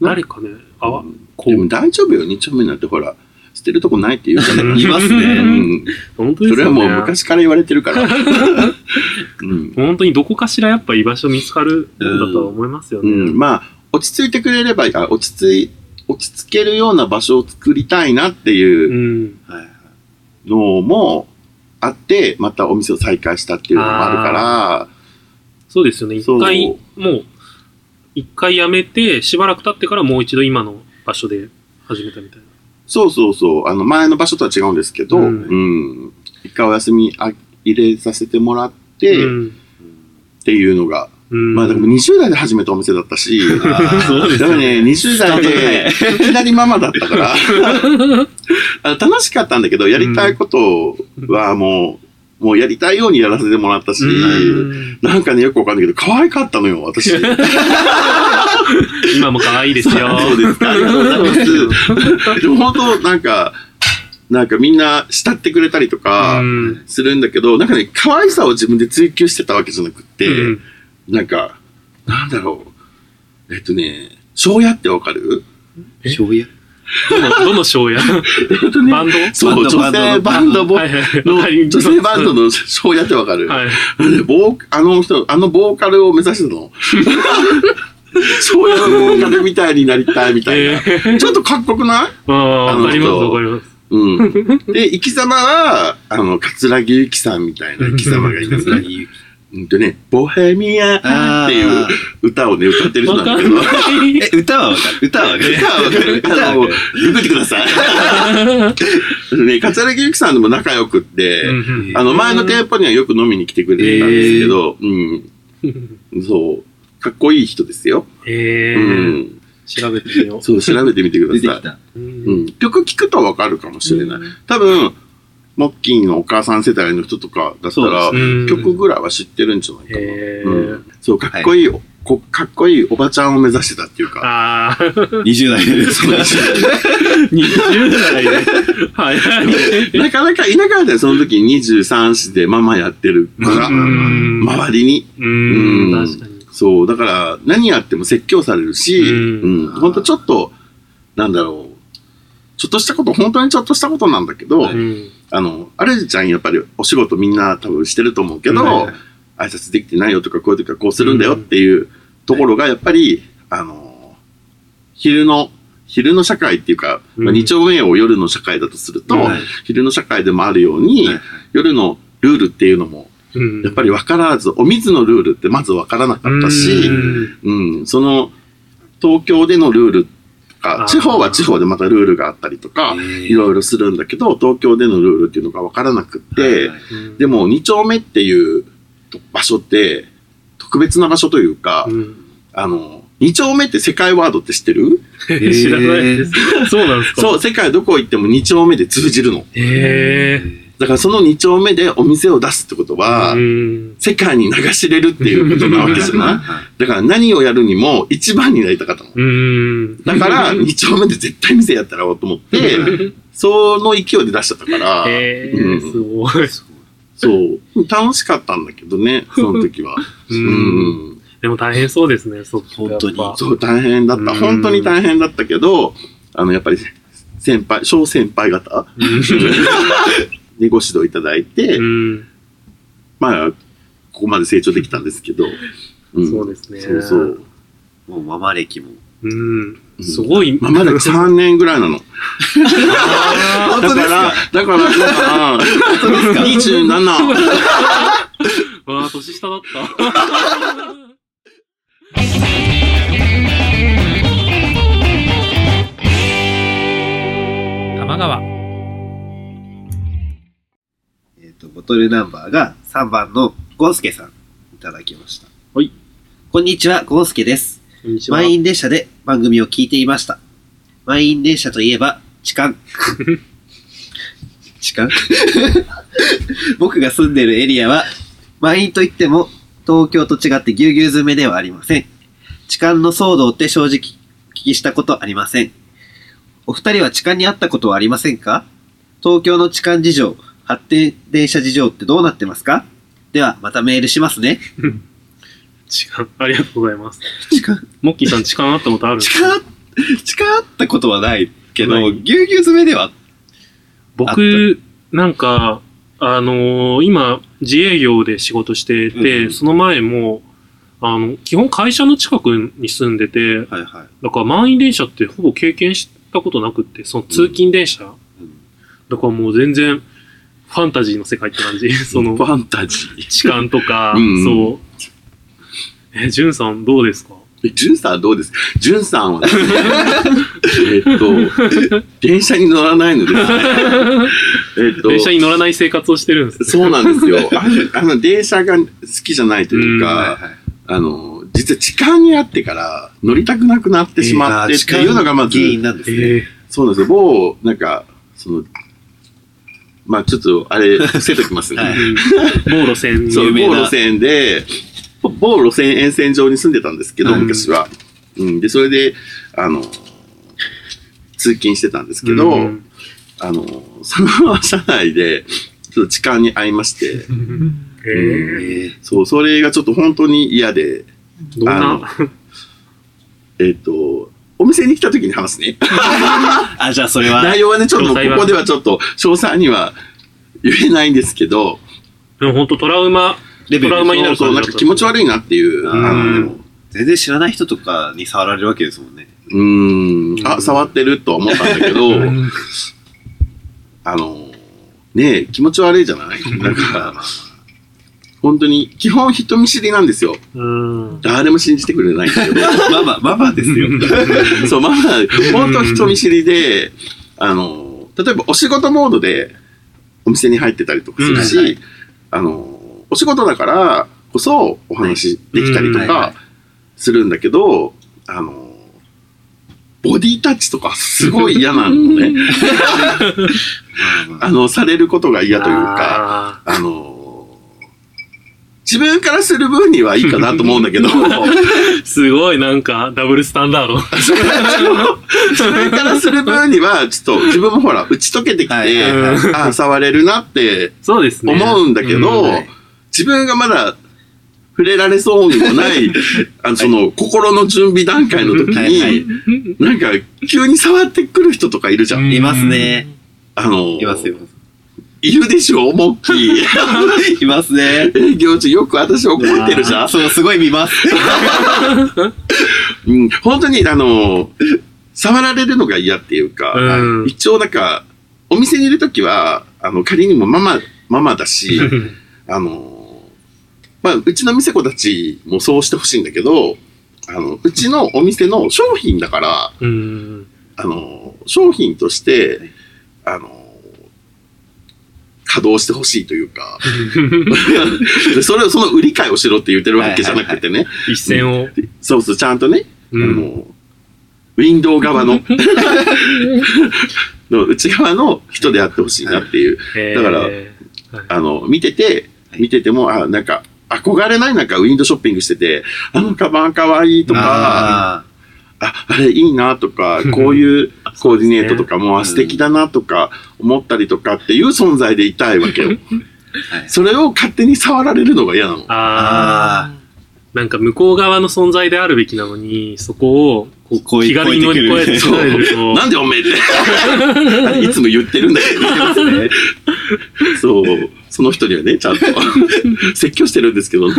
[0.00, 0.50] 誰かね、
[0.80, 1.02] あ
[1.36, 3.14] こう、でも大丈夫よ、二丁目なんてほら、
[3.54, 4.80] 捨てるとこないって言うじゃない。
[4.80, 5.42] いますうね。
[5.42, 5.84] ん。
[6.16, 6.56] 本当ですよね。
[6.56, 8.02] それはもう昔から言われてるから。
[9.42, 9.72] うん。
[9.74, 13.10] 本当にどこかしらやっぱ居場所見つかるもんだとは思いますよね。
[13.10, 15.70] うん、まあ、落ち着いてくれれば、あ落ち着い、
[16.12, 19.34] 落ち着けるような場所を作りたいなっていう
[20.46, 21.26] のも
[21.80, 24.88] あって、またお店を再開したっていうのもあるから、
[25.68, 26.16] そうですよね。
[26.16, 27.24] 一回、もう、
[28.14, 31.48] 一回やめて、しばらく経ってからもう一度今の場所で
[31.86, 32.44] 始めたみたいな。
[32.86, 36.12] そうそうそう、あの、前の場所とは違うんですけど、ううんん。
[36.44, 37.32] 一回お休みあ
[37.64, 39.52] 入れさせてもらって、っうん。
[40.44, 41.11] ていうのが、うん。
[41.32, 43.40] まあでも20代で始めたお店だったし、
[44.06, 44.82] そうですだからよね。
[44.82, 47.34] ね、20代で、いきなりママだったから、
[49.00, 51.98] 楽しかったんだけど、やりたいことはも
[52.40, 57.12] う、もうやりたいようにやらせてもらったし、うんなんかね、よくわかんないけど、可愛かったのよ、私。
[59.16, 60.20] 今も可愛いですよ。
[60.20, 60.70] そうですか。
[60.72, 61.40] ありがとうございます。
[62.42, 63.54] でも本当、なんか、
[64.28, 70.60] なんかみんな慕ってくれたりとかうんするんだけど、なんかね、可愛さを自分で追求してたわけじゃなくって、うん
[71.08, 71.56] なんか、
[72.06, 72.64] なんだろ
[73.48, 73.54] う。
[73.54, 75.42] えっとね、庄屋ってわかる？
[76.04, 76.08] え？
[76.08, 76.46] 醤油
[77.08, 77.98] どの、どの章や
[78.50, 79.12] えっとねバンド？
[79.32, 83.68] そう、女性バンドボはいはいの女性バンドの庄屋ってわかる、はい。
[83.98, 86.70] あのねボーあの人、あのボーカルを目指してたの。
[88.42, 90.82] 庄屋のボーカルみたいになりたいみたいな。
[90.84, 92.10] えちょっとかっこよくない？
[92.26, 92.34] ー、あ
[92.72, 93.72] あ、わかります、あの人わかります。
[93.90, 94.22] う
[94.68, 94.72] ん。
[94.72, 98.82] で、生き様は、あの、桂木由紀さんみたいな生き様がいる んですね。
[99.54, 101.86] うんとね、ボヘミアっていう
[102.22, 103.56] 歌をね、歌ってる人なんだけど。
[104.24, 109.44] え、歌はわかる歌はわかる歌はわかる歌はあの、わかるググってください。
[109.44, 116.22] ね、桂木由紀さんとも仲良くって、うんあの、前の店舗にはよく飲みに来てくれてたんですけど、うん。
[116.26, 117.02] そう。
[117.02, 118.06] かっこいい人ですよ。
[118.26, 118.82] えー、う
[119.24, 119.40] ん。
[119.66, 121.98] 調べてみよそう、調べてみてください。
[121.98, 122.52] うん。
[122.52, 124.18] 曲聴くとわかるかもしれない。
[124.46, 124.94] 多分、
[125.56, 128.10] モッキーのお母さん世代の人とかだったら、
[128.48, 130.52] 曲ぐらいは知ってるんじゃないかな。
[130.52, 131.68] うん、そう、かっこいい、
[132.04, 134.20] こかっこいいおばちゃんを目指してたっていうか。
[134.24, 136.16] ああ、20代ですね。
[137.30, 138.30] 20代で。
[138.94, 139.98] 早い。
[139.98, 145.06] なかなかいなかったよ、その時23歳でママやってる子が、うん周りに。
[145.18, 146.32] ううんん、確かに。
[146.50, 150.52] そう、だから何やっても説教されるし、ううんん、ほんとちょっと、
[151.14, 151.98] なんだろう、
[152.56, 155.08] ちょっとしたこと、本当にちょっとしたことなんだけど、うん。
[155.32, 158.94] あの、あるじゃん、やっぱりお仕事みんな多分してると思うけど、はい
[159.38, 161.88] 挨拶できてないよとか、こういう時はこうするんだよっていう
[162.26, 164.14] ところが、やっぱり、あの、
[164.94, 165.50] 昼の、
[165.86, 167.34] 昼の社会っていうか、まあ、うん。
[167.34, 171.20] 二丁目を夜の社会だとすると、はい昼の社会でもあるように、はい
[171.54, 173.62] 夜のルールっていうのもうん。
[173.62, 176.70] やっぱり分からず、お水のルールってまず分からなかったし、
[177.42, 177.78] うん。
[177.78, 178.30] うん、その、
[179.00, 180.10] 東京でのルールと
[180.62, 188.64] か地方は地方でまたルールがあったりとか、いろいろするんだけど、東京でのルールっていうのが分からなくって、うんでも2丁目っていう
[189.32, 190.06] 場所って、
[190.58, 192.16] 特別な場所というか、うん。
[192.54, 195.00] あの、2丁目って世界ワードって知ってる？
[195.28, 196.32] 知らないです。
[196.68, 197.20] そうなんですか。
[197.20, 199.38] そう、世界どこ行っても2丁目で通じるの。
[199.38, 200.61] へえ。
[200.82, 206.42] だからその2丁目でお店を出すってことは、うん世界に流しれるっていうことなわけじゃな
[206.76, 206.80] い？
[206.80, 209.10] だから何をやるにも一番になりたかったの。
[209.14, 210.02] うん。
[210.02, 216.48] だから2丁目で絶対店やったらおうと思って、その勢いで出しちゃったから、へえ、うんすごい。
[217.14, 217.60] そう。
[217.88, 219.94] 楽しかったんだけどね、 その時は。
[220.28, 221.18] ううんん。
[221.40, 224.32] でも大変そうですね、そ本当にそう、大変だった。
[224.32, 225.94] うん本当に大変だったけど、
[226.34, 226.78] あの、やっぱり、
[227.38, 228.86] 先輩、小先輩方？
[230.62, 232.28] でご指導いただいて、うん。
[233.18, 233.50] まあ、
[234.12, 235.44] ここまで成長できたんですけど、
[236.14, 237.40] うんそうですねそうそう。
[238.06, 238.90] もうママ歴も。
[239.22, 239.80] うん。
[240.00, 240.58] すごい。
[240.60, 241.98] まあ、まだ3年ぐらいなの。
[242.60, 245.22] あだから、だから、だか？
[245.56, 245.58] ら、
[246.46, 246.86] 27。
[246.86, 246.92] ー
[248.92, 251.12] わあ、年下だった。
[257.98, 258.51] 玉川。
[261.82, 264.32] ボトルナンバーが3番のゴンスケさん
[264.72, 265.48] いただきました。
[265.74, 265.90] はい。
[266.52, 267.82] こんにちは、ゴンスケです。
[268.02, 268.38] こんにちは。
[268.38, 270.38] 満員電車で番組を聞いていました。
[271.06, 272.76] 満員電車といえば、痴漢。
[274.80, 275.08] 痴漢？
[276.78, 278.04] 僕が住んでるエリアは、
[278.60, 279.48] 満員といっても、
[279.84, 282.04] 東京と違ってぎゅうぎゅう詰めではありません。
[282.68, 284.14] 痴漢の騒動って正直、お聞
[284.52, 285.72] きしたことありません。
[286.64, 288.64] お二人は痴漢にあったことはありませんか？
[289.20, 292.84] 東京の痴漢事情、発展電車事情ってどうなってますか？
[293.32, 294.60] では、またメールしますね。
[295.88, 296.28] 痴漢。
[296.38, 297.20] ありがとうございます。
[297.50, 299.48] 痴漢モッキーさん痴漢あったことあるんですか？
[299.48, 300.22] 近っ。
[300.24, 302.12] 近あったことはないけど、ない。
[302.22, 303.10] ぎゅうぎゅう詰めでは、
[304.16, 305.82] 僕、なんか、
[306.18, 310.42] あのー今、自営業で仕事してて、うんその前も、
[311.00, 314.24] あの、基本会社の近くに住んでて、はいはい。
[314.24, 318.14] だから満員電車ってほぼ経験したことなくって、その通勤電車、
[319.08, 320.00] だからもう全然、
[320.72, 321.92] ファンタジーの世界って感じ。
[322.06, 323.28] そのフ、ァンタジー。
[323.28, 326.18] 痴漢とか、うんそう。
[326.18, 327.34] え、ジュンさんどうですか？
[327.64, 328.52] え、ジュンさんはどうです？
[328.78, 329.48] ジュンさんはね、
[330.94, 333.42] えっと、電車に乗らないのですね。
[334.88, 336.68] えっと、電車に乗らない生活をしてるんですね。
[336.68, 337.50] そうなんですよ。
[337.52, 338.86] あの、あの電車が好
[339.22, 340.38] きじゃないというか、はいはい。
[340.86, 346.16] あの、実は痴漢にあってから乗りたくなくなってしまってっていうのがまず、原因なんですね。
[346.18, 347.14] えそうなんですよ。
[347.14, 348.04] 某、なんか、
[348.36, 348.64] その、
[350.06, 351.82] まあちょっと、あれ、伏せときますね。
[351.82, 351.94] はい。
[351.94, 354.64] ー、某路線にそう、某路線で、
[355.22, 357.42] 某路線沿線上に住んでたんですけど、うん。
[357.42, 357.88] 昔は。
[358.36, 358.60] うん。
[358.60, 359.14] で、それで、
[359.56, 359.82] あの、
[361.36, 362.84] 通勤してたんですけど、うん
[363.42, 363.64] あの、
[364.02, 365.44] その車内で、
[365.90, 367.26] ちょっと痴漢に遭いまして、
[368.06, 368.12] えー。
[368.84, 371.04] えーそう、それがちょっと本当に嫌で、
[371.56, 372.08] どんあのな、
[373.58, 374.31] えっ、と、
[374.62, 375.76] お店に来た時に話すね。
[376.78, 379.92] あ、じゃあそれは、内容はね、ちょっとここではちょっと詳細には
[380.62, 381.78] 言えないんですけど、
[382.40, 383.36] でも本当トラウマ、
[383.68, 385.82] レベルトラウマになるそうそう、なんか気持ち悪いなっていう、
[386.90, 389.28] 全然知らない人とかに触られるわけですもんね。
[389.50, 392.50] うーん、あ、触ってるとは思ったんだけど、 うん。
[394.04, 394.50] あの、
[395.14, 396.40] ねえ、気持ち悪いじゃない？
[396.58, 397.14] なんか、
[398.42, 400.36] 本当に、基本人見知りなんですよ。
[400.54, 401.20] うん。
[401.22, 402.60] 誰も信じてくれないんだけど。
[402.90, 403.88] ママ、ママですよ。
[404.68, 405.02] そう、まあまあ、
[405.52, 406.92] 本当人見知りで、
[407.36, 409.54] あの、例えばお仕事モードで
[410.24, 411.78] お店に入ってたりとかするし、うんはい
[412.32, 416.34] あの、お仕事だからこそお話できたりとはいうんはいはか
[416.96, 417.94] するんだけど、
[418.26, 418.72] あの、
[420.02, 422.32] ボディタッチとかすごい嫌なのね。
[424.40, 427.11] あの、されることが嫌というか、ああの、
[428.92, 433.96] 自分からする分にはいいかなと思うんだけど、ー すごいなんかダブルスタンダード。
[434.12, 441.54] 自分からする分には、ちょっと自分もほら、打ち解けてきて、はいはいはいああ、触れるなってそうですね。
[441.54, 442.68] 思うんだけど、うんはい
[443.12, 443.94] 自分がまだ
[444.70, 446.10] 触れられそうにもない、
[446.62, 449.26] あのその、心の準備段階の時に、はいはい
[449.78, 450.12] なんか、
[450.48, 452.32] 急に触ってくる人とかいるじゃん。
[452.32, 453.06] いますね。
[453.54, 454.36] あの、いますよ。
[455.22, 456.64] いるでしょ、モッキー。
[457.44, 458.10] いますね。
[458.12, 460.08] 営業中よく私怒ってるじゃん。
[460.08, 460.94] そう、すごい見ます。
[463.06, 464.50] うん、本当に、あの、
[465.14, 468.04] 触られるのが嫌っていうか、うん一応なんか、
[468.50, 471.80] お店にいるときは、あの、仮にもママ、ママだし、
[472.48, 473.22] あの、
[474.02, 476.76] まあ、うちの店子たちもそうしてほしいんだけど、
[477.28, 480.46] あの、うちのお店の商品だから、うん。
[480.74, 482.72] あの、商品として、
[483.24, 483.61] あの、
[485.52, 486.78] 稼働してほしいというか、
[488.42, 491.68] それを、その売り買いをしろって言ってるわけじゃなくてね、一線を。
[492.00, 493.66] そうそう、ちゃんとね、うんあの、
[494.56, 495.40] ウィンドウ側の、
[497.50, 499.78] の内側の人であってほしいなっていう、
[500.14, 500.48] だから
[501.28, 505.84] あの、見てて、見てても、あ、なんか、憧れないなんかウィンドウショッピングしてて、
[506.14, 508.24] あのカバンかわいいとか、
[508.82, 515.90] ああ、あれいいなとか、こういうコーディネートとかもあ素敵だなとか思ったりとかっていう存在でいたいわけよ。
[515.90, 515.98] ー
[516.70, 518.84] はいそれを勝手に触られるのが嫌なの。
[518.88, 519.90] ああ。
[520.52, 523.68] なんか向こう側の存在であるべきなのに、そこを
[524.04, 525.76] こう気軽に乗り越えてる。
[525.94, 526.50] なんでおめえって？
[527.80, 529.24] いつも言ってるんだけど。
[529.30, 529.48] ね
[530.60, 530.84] そう。
[531.30, 532.26] その人にはね、ちゃんと
[533.14, 534.12] 説教してるんですけど、えう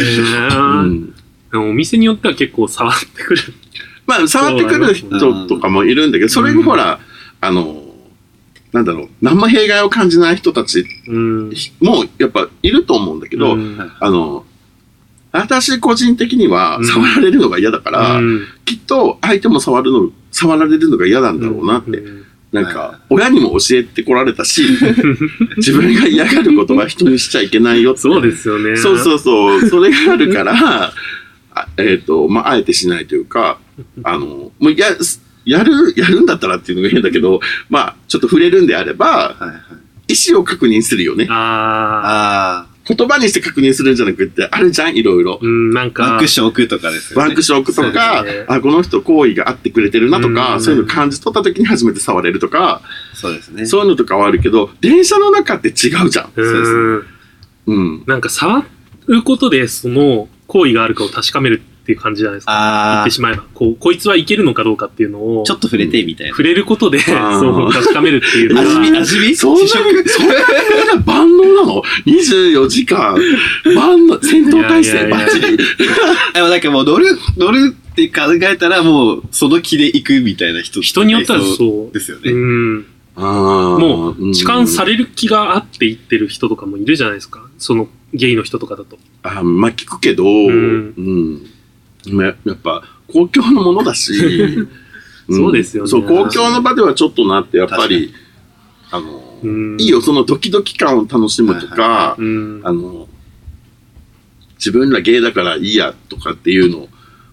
[0.00, 1.09] ーん
[1.52, 3.42] お店によっては結構触ってくる。
[4.06, 6.98] まあ、触ってくる人とかもいるんだけど、それにほら、
[7.40, 7.84] あの、
[8.72, 11.52] なんだろう、何も弊害を感じない人たちうん。
[11.80, 14.44] もやっぱいると思うんだけど、うんあの、
[15.32, 21.98] 私個人的にはうん触られるのが嫌だから、うんきっと相手も触るの、触られるのが嫌なんだろうなって。
[21.98, 24.64] うんなんか、親にも教えてこられたし、
[25.58, 28.00] 自分が嫌がることは人にしちゃいけないよって。
[28.00, 28.76] そうですよね。
[28.76, 29.68] そうそうそう。
[29.68, 30.92] それがあるから、あ
[31.76, 33.58] えっ、と、まあ、あえてしないというか、
[34.02, 34.88] あの、もうや、
[35.44, 41.28] やる、やるんだったらっていうのが変だけど、まあ、ちょっと触れるんであれば、はいはい意思を確認するよね。
[41.30, 42.66] ああ。
[42.66, 45.38] あ言葉にして確認するんじゃなくて、あるじゃん、いろいろ。
[45.40, 47.26] うん、なんあ、ワかンクッ、ション置くとかですよね。
[47.26, 52.82] ワンクッション置くとかね、あ、この人好意があってくれてるなとか、うんそういうの感じ取った時に初めて触れるとか、
[53.14, 53.66] そうですね。
[53.66, 56.04] そういうのとかはあるけど、電車の中って違うじゃん。
[56.04, 57.06] うそうですん。
[57.66, 58.04] うん。
[58.06, 58.64] なんか触
[59.06, 62.92] ることで、その行為があるかを確かめるっていう感じじゃないですか。
[62.94, 63.44] 言って、しまえば。
[63.54, 66.30] こう、こいつはいけるのかどうかっていうのを、ちょっと触れてみたいな。
[66.32, 69.82] 触れることで、そう、確かめるっていうの味見、は、味見そんな そん
[70.28, 70.34] な
[70.96, 73.16] に万能なの ?24 時間、
[73.76, 75.06] 万能、戦闘態勢？
[75.08, 75.56] バッチリ。
[76.34, 81.94] でもなんかもう乗る、乗るって考えたらもうその気で行くみたいな人人によってはそう。
[81.94, 82.32] ですよね。
[82.32, 82.86] うん。
[83.16, 87.40] もう、痴漢されれる気があって言ってる人とかもいるじゃないですか。
[87.58, 88.98] その、ゲイの人とかだと。
[89.22, 91.42] あまあ聞くけど、うんん。
[92.20, 94.12] ややっぱ、公共のものだし、
[95.30, 98.12] んそうですよねそう、公共の場ではちょっとなって、やっぱり、
[98.90, 99.80] あの、うん。
[99.80, 102.60] いいよ、そのドキドキ感を楽しむとはいか、うん。
[102.64, 103.08] あの、
[104.56, 106.88] 自分らゲイだからいいやとかっていうの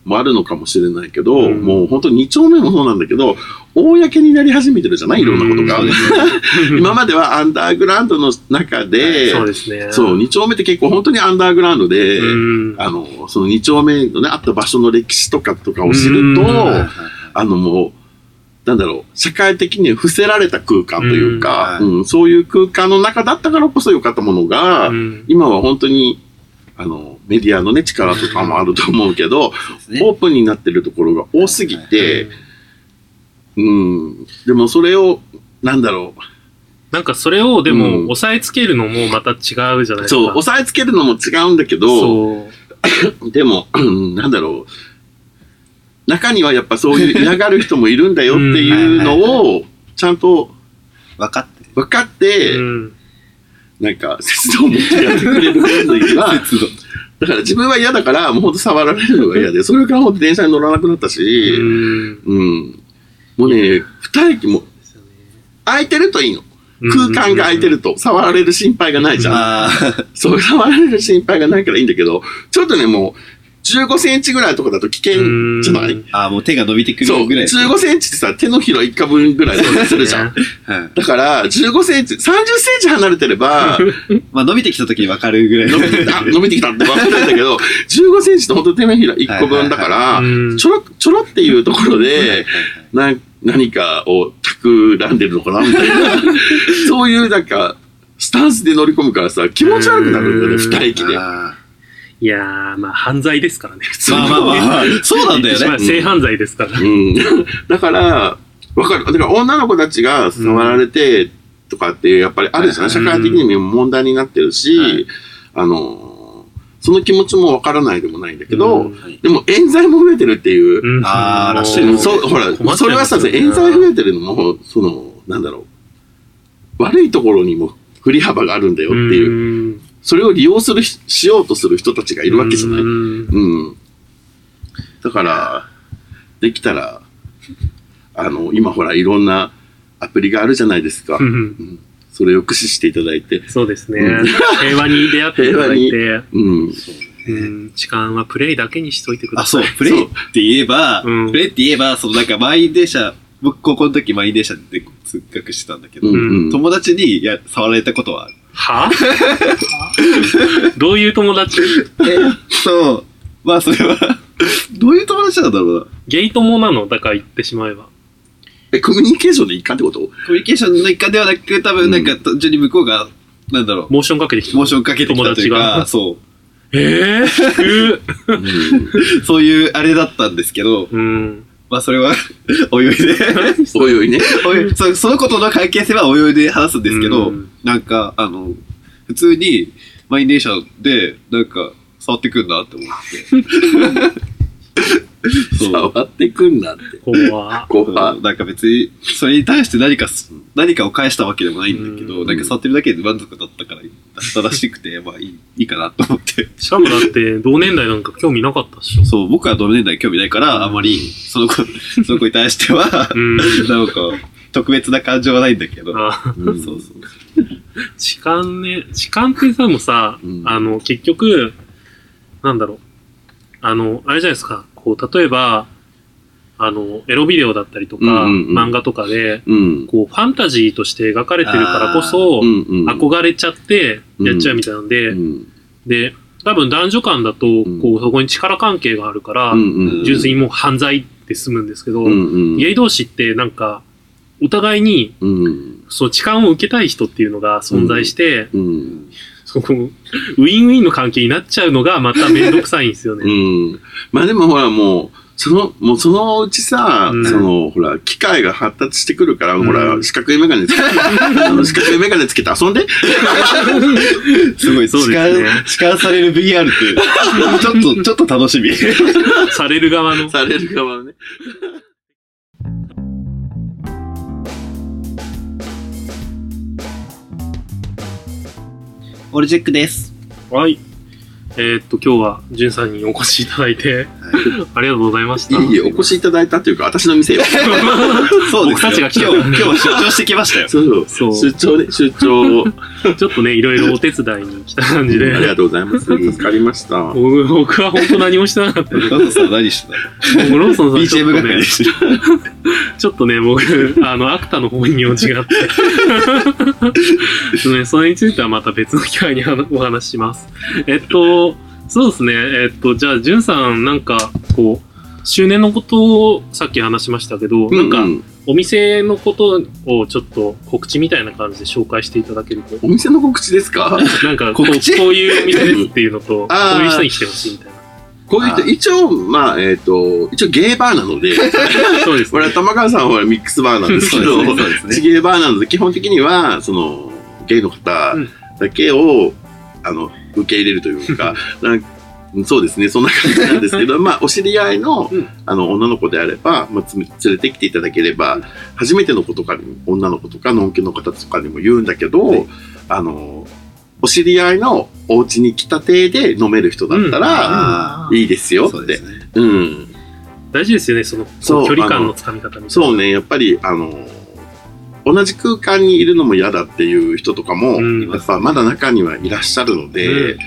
[0.08, 1.62] もあるのかもしれないけど、うん。
[1.64, 3.36] もう本当二丁目もそうなんだけど、
[3.76, 5.22] 公になり始めてるじゃない？
[5.22, 5.80] いろんなことが。
[5.82, 5.90] うん
[6.80, 9.88] 今まではアンダーグラウンドの中で、そうですね。
[9.92, 12.76] そう、二丁目って結構本当にアンダーグラウンドで、うん。
[12.78, 16.42] あの、その二丁目のね、あった場所の歴史とかとかを知ると、
[17.34, 21.98] あのもう、なんだろう、社会的に伏せられた空間というか、うん。
[21.98, 25.24] うんそういう空間の中だったからこそ良かったものが、うん。
[25.28, 26.20] 今は本当に、
[26.78, 29.52] あの、メディアのね、力とかもあると思うけど、
[29.90, 32.30] ねオープンになってるところが多すぎて、
[33.56, 35.20] うん、でもそれを、
[35.64, 36.14] なんだろ
[36.92, 40.08] なんかそれをでうんも押さえつけるのもまた違うじゃないでう、すか。
[40.10, 42.48] そう、押さえつけるのも違うんだけど。
[43.32, 44.72] でも、うんなんだろう、
[46.10, 50.52] 中にはやっぱそういう嫌がる人もいるんだよっていうのを、ちゃんと
[51.18, 51.72] 分かってる。
[51.76, 52.94] 分かって、うん。
[53.80, 56.68] なんか、節度を持ってやってくれる分には、 節度。
[57.20, 62.80] だから自分は嫌だから、もう本当触られるのが嫌で、それから本当電車に乗らなくなったし、うんうん。
[63.38, 64.64] もうね、二駅も、
[65.66, 66.44] 空いてるといいの。
[66.80, 69.70] 空間が空いてると、触られる心配がないじゃん。
[70.14, 73.20] そう、触られる心配がないからいいんだけど、ちょっとね、もう、
[73.76, 75.92] 15センチぐらいのとかだと危険じゃない？
[75.94, 76.06] うん。
[76.12, 77.46] ああ、もう手が伸びてくそう、るぐらい。
[77.46, 80.28] 15センチってさ、手のひら1個分ぐらいするじゃん。
[80.28, 80.36] はい。
[80.96, 82.34] だから、15センチ、30セン
[82.82, 83.78] チ離れてれば、
[84.32, 85.70] まあ伸びてきた時に分かるぐらい。
[85.70, 87.58] 伸びてきた、伸びてきたって分かるんだけど、
[87.90, 90.58] 15センチって本当手のひら1個分だから、うん。
[90.58, 92.46] ちょろ、ちょろっていうところで、
[92.94, 95.96] な何かを企んでるのかなみたいな、
[96.88, 97.76] そういうなんか、
[98.18, 101.18] スタンスで乗り込むからさ、気持ち悪くなるんだよね、うん二駅で。
[102.20, 105.68] あいやー、まあ犯罪ですからね、普通にーまあまあまあ、そうなんだよね。
[105.68, 106.80] まあ性犯罪ですから。
[106.80, 107.14] うん。
[107.68, 108.38] だから、
[108.76, 109.06] わかる。
[109.06, 111.32] だから女の子たちが触られて
[111.70, 113.06] とかって、やっぱりあるじゃない、うん。
[113.06, 115.08] 社会的にも問題になってるし、はい。
[115.54, 116.46] あの、
[116.80, 118.92] その気持ちもわからないでもないんだけど、うん。
[119.02, 121.04] はいでも冤罪も増えてるっていう、うん。
[121.06, 125.66] あーらしいそう、ほら、それはさ、冤罪増えてるのも、その、なんだろ
[126.80, 129.67] う、悪いところにも振り幅があるんだよっていう。
[130.08, 132.80] うんそれを利用するし、しようとする人たちがいるわけじゃない。
[132.80, 133.78] うんうん。
[135.04, 135.70] だから、
[136.40, 137.02] できたら、
[138.16, 139.52] あの、今ほら、いろんな
[140.00, 141.18] アプリがあるじゃないですか。
[141.20, 141.80] うんうん
[142.14, 143.48] それを駆使していただいて。
[143.48, 144.26] そうですねうん。
[144.26, 146.74] 平和に出会っていただいて、うん。
[147.28, 149.66] うん、時間はプレイだけにしといてくだあ、さい。
[149.66, 156.08] そう、プレイって言えば、うんプレイって言えば、そのなんか満員電車、僕高校の時満員電車で通学してたんだけど。
[156.10, 158.32] 友達にや触られたことは。
[158.58, 158.92] は？
[160.78, 161.62] どういう友達？
[162.50, 163.04] そ
[163.44, 163.48] う。
[163.48, 163.98] まあそれは、
[164.74, 165.86] どういう友達なんだろうな？
[166.08, 166.88] ゲイ友なの？
[166.88, 167.88] だから言ってしまえば。
[168.72, 170.00] え、コミュニケーションで一環ってこと？
[170.00, 173.08] コミュニケーションの一環ではなく、多分なんか単純に向こうが、
[173.52, 174.58] なんだろモーションかけてきう、た。
[174.58, 176.18] モーションかけてきたという友達か、がそ
[176.74, 178.44] えー、うん。
[178.44, 181.44] う、そういうあれだったんですけど、うん。
[181.70, 182.14] まあそれは、
[182.72, 183.16] おいおいで、
[183.76, 184.20] おいおいね。
[184.46, 188.54] おいそそのことの関係性はおいおいで話すんですけど、うんなんか、あの、
[189.08, 189.74] 普通に
[190.08, 194.22] 満員電車で、なんか、触ってくんなって思って。
[195.72, 196.98] 触ってくんなって。
[197.04, 203.90] 怖こう、うんなんか別に、それに対して何かす、何かを返したわけでもないんだけど、うんなんか触ってるだけで満足だったから、だっ
[204.34, 206.48] たらしくて、まあいい、いいかなと思って。
[206.58, 209.06] しかもだって、同年代なんか興味なかったっしょ？
[209.06, 211.56] そう、僕は同年代興味ないから、あんまり、その子、
[212.06, 213.38] その子に対しては、うん。
[213.38, 213.44] な
[213.84, 213.94] んか、
[214.54, 215.94] 特別な感情はないんだけど。
[215.94, 216.82] そうそう。
[217.98, 221.54] 痴漢ね、痴漢ってさ、もうさ、うんあの、結局、
[222.44, 222.80] なんだろう。
[223.62, 224.66] あの、あれじゃないですか。
[224.96, 225.68] こう、例えば、
[226.58, 229.88] あの、エロビデオだったりとか、うんうんうん漫画とかで、うん。
[229.88, 232.90] こう、ファンタジーとして描かれてるからこそ、うんうん。
[232.90, 235.48] 憧れちゃって、やっちゃうみたいなんで、うん。
[235.86, 236.14] で、
[236.44, 240.04] 多分男女間だと、んこう、そこに力関係があるから、うんうん。
[240.06, 242.58] 純粋にもう犯罪って済むんですけど、うんうん。
[242.58, 243.84] ゲイ同士ってなんか、
[244.42, 245.84] お互いに、うん。
[245.90, 249.12] その痴漢を受けたい人っていうのが存在して、うん。
[249.48, 253.24] そこ、ウィンウィンの関係になっちゃうのがまためんどくさいんですようね。
[253.26, 253.80] ん。
[254.12, 260.84] まあでもほらもう、その、もうそのうちさ、うんその、ほら、機械が発達してくるから、うんほら、四角いメガネつけて、
[261.64, 262.86] 四角いメガネつけて遊んで。
[264.58, 266.72] すごい、そう痴ですね漢、痴漢される VR って、
[267.64, 268.76] ちょっと、ちょっと楽しみ。
[269.52, 270.30] される側の。
[270.30, 271.14] される側のね。
[279.34, 280.14] オルジェックです。
[280.50, 280.80] はい。
[281.58, 284.08] えーっと、今日は、じゅんさんにお越しいただいて、
[284.76, 285.62] ありがとうございました。
[285.62, 287.44] いいえ、お越しいただいたというか、私の店よ。
[288.52, 290.70] そうですよ僕たちが来た今日、今日出張してきましたよ。
[290.70, 292.66] そうそう出張ね、出張。
[293.18, 295.36] ちょっとね、いろいろお手伝いに来た感じで。
[295.36, 296.06] ありがとうございます。
[296.06, 297.14] 助かりました。
[297.14, 299.10] 僕僕は本当何もしてなかったです。
[299.10, 299.94] ガトさん何して
[300.36, 301.64] たのローソンさんちょっとね。
[302.98, 305.26] ちょっとね、僕、あの、アクタの本名違って。
[305.26, 305.44] ちょっ
[307.64, 310.48] とね、それについてはまた別の機会に話お話しします。
[310.88, 311.56] えっと、
[311.88, 322.78] そうですね、えっと、じゃあ、じゅんさん、なんか、こう、周年のことをさっき話しましたけど、なんか、ううお店のことをちょっと告知みたいな感じで紹介していただけると。
[322.82, 324.00] お店の告知ですか？
[324.24, 327.74] なんか こう、こういうお店ですっていうのと、 こういう人に来てほしいみたいな。
[328.28, 331.36] こういう人、一応、まあ、えっ、と、一応ゲーバーなので、
[332.04, 334.96] そうですこれは玉川さんはミックスバーなんですけど、ねね。
[334.96, 337.12] ちゲーバーなので、基本的には、その、
[337.48, 338.30] ゲイの方うん
[338.60, 339.34] だけを、
[339.84, 340.12] あの、
[340.42, 341.84] 受け入れるというか、 なん
[342.46, 348.42] そうですね、そんな感じなんですけど、 まあ、お知り合いの、うんあの、女の子であれば、まあ、つ連れてきていただければ、
[348.76, 352.46] 初めての子とかにも、女の子とか、のんけの方とかにも言うんだけど、はい
[352.90, 353.48] あの、
[354.02, 359.04] お知り合いのお家に来た体で飲める人だったら、いいですよってそうです。
[359.04, 359.30] ね。
[359.36, 359.88] うん。
[360.52, 362.70] 大事ですよね、その、そう距離感のつかみ方みたいな。
[362.70, 364.08] そうね、やっぱり、あの、
[365.14, 368.10] 同じ空間にいるのも嫌だっていう人とかも、うん。
[368.10, 370.38] やっぱまだ中にはいらっしゃるので、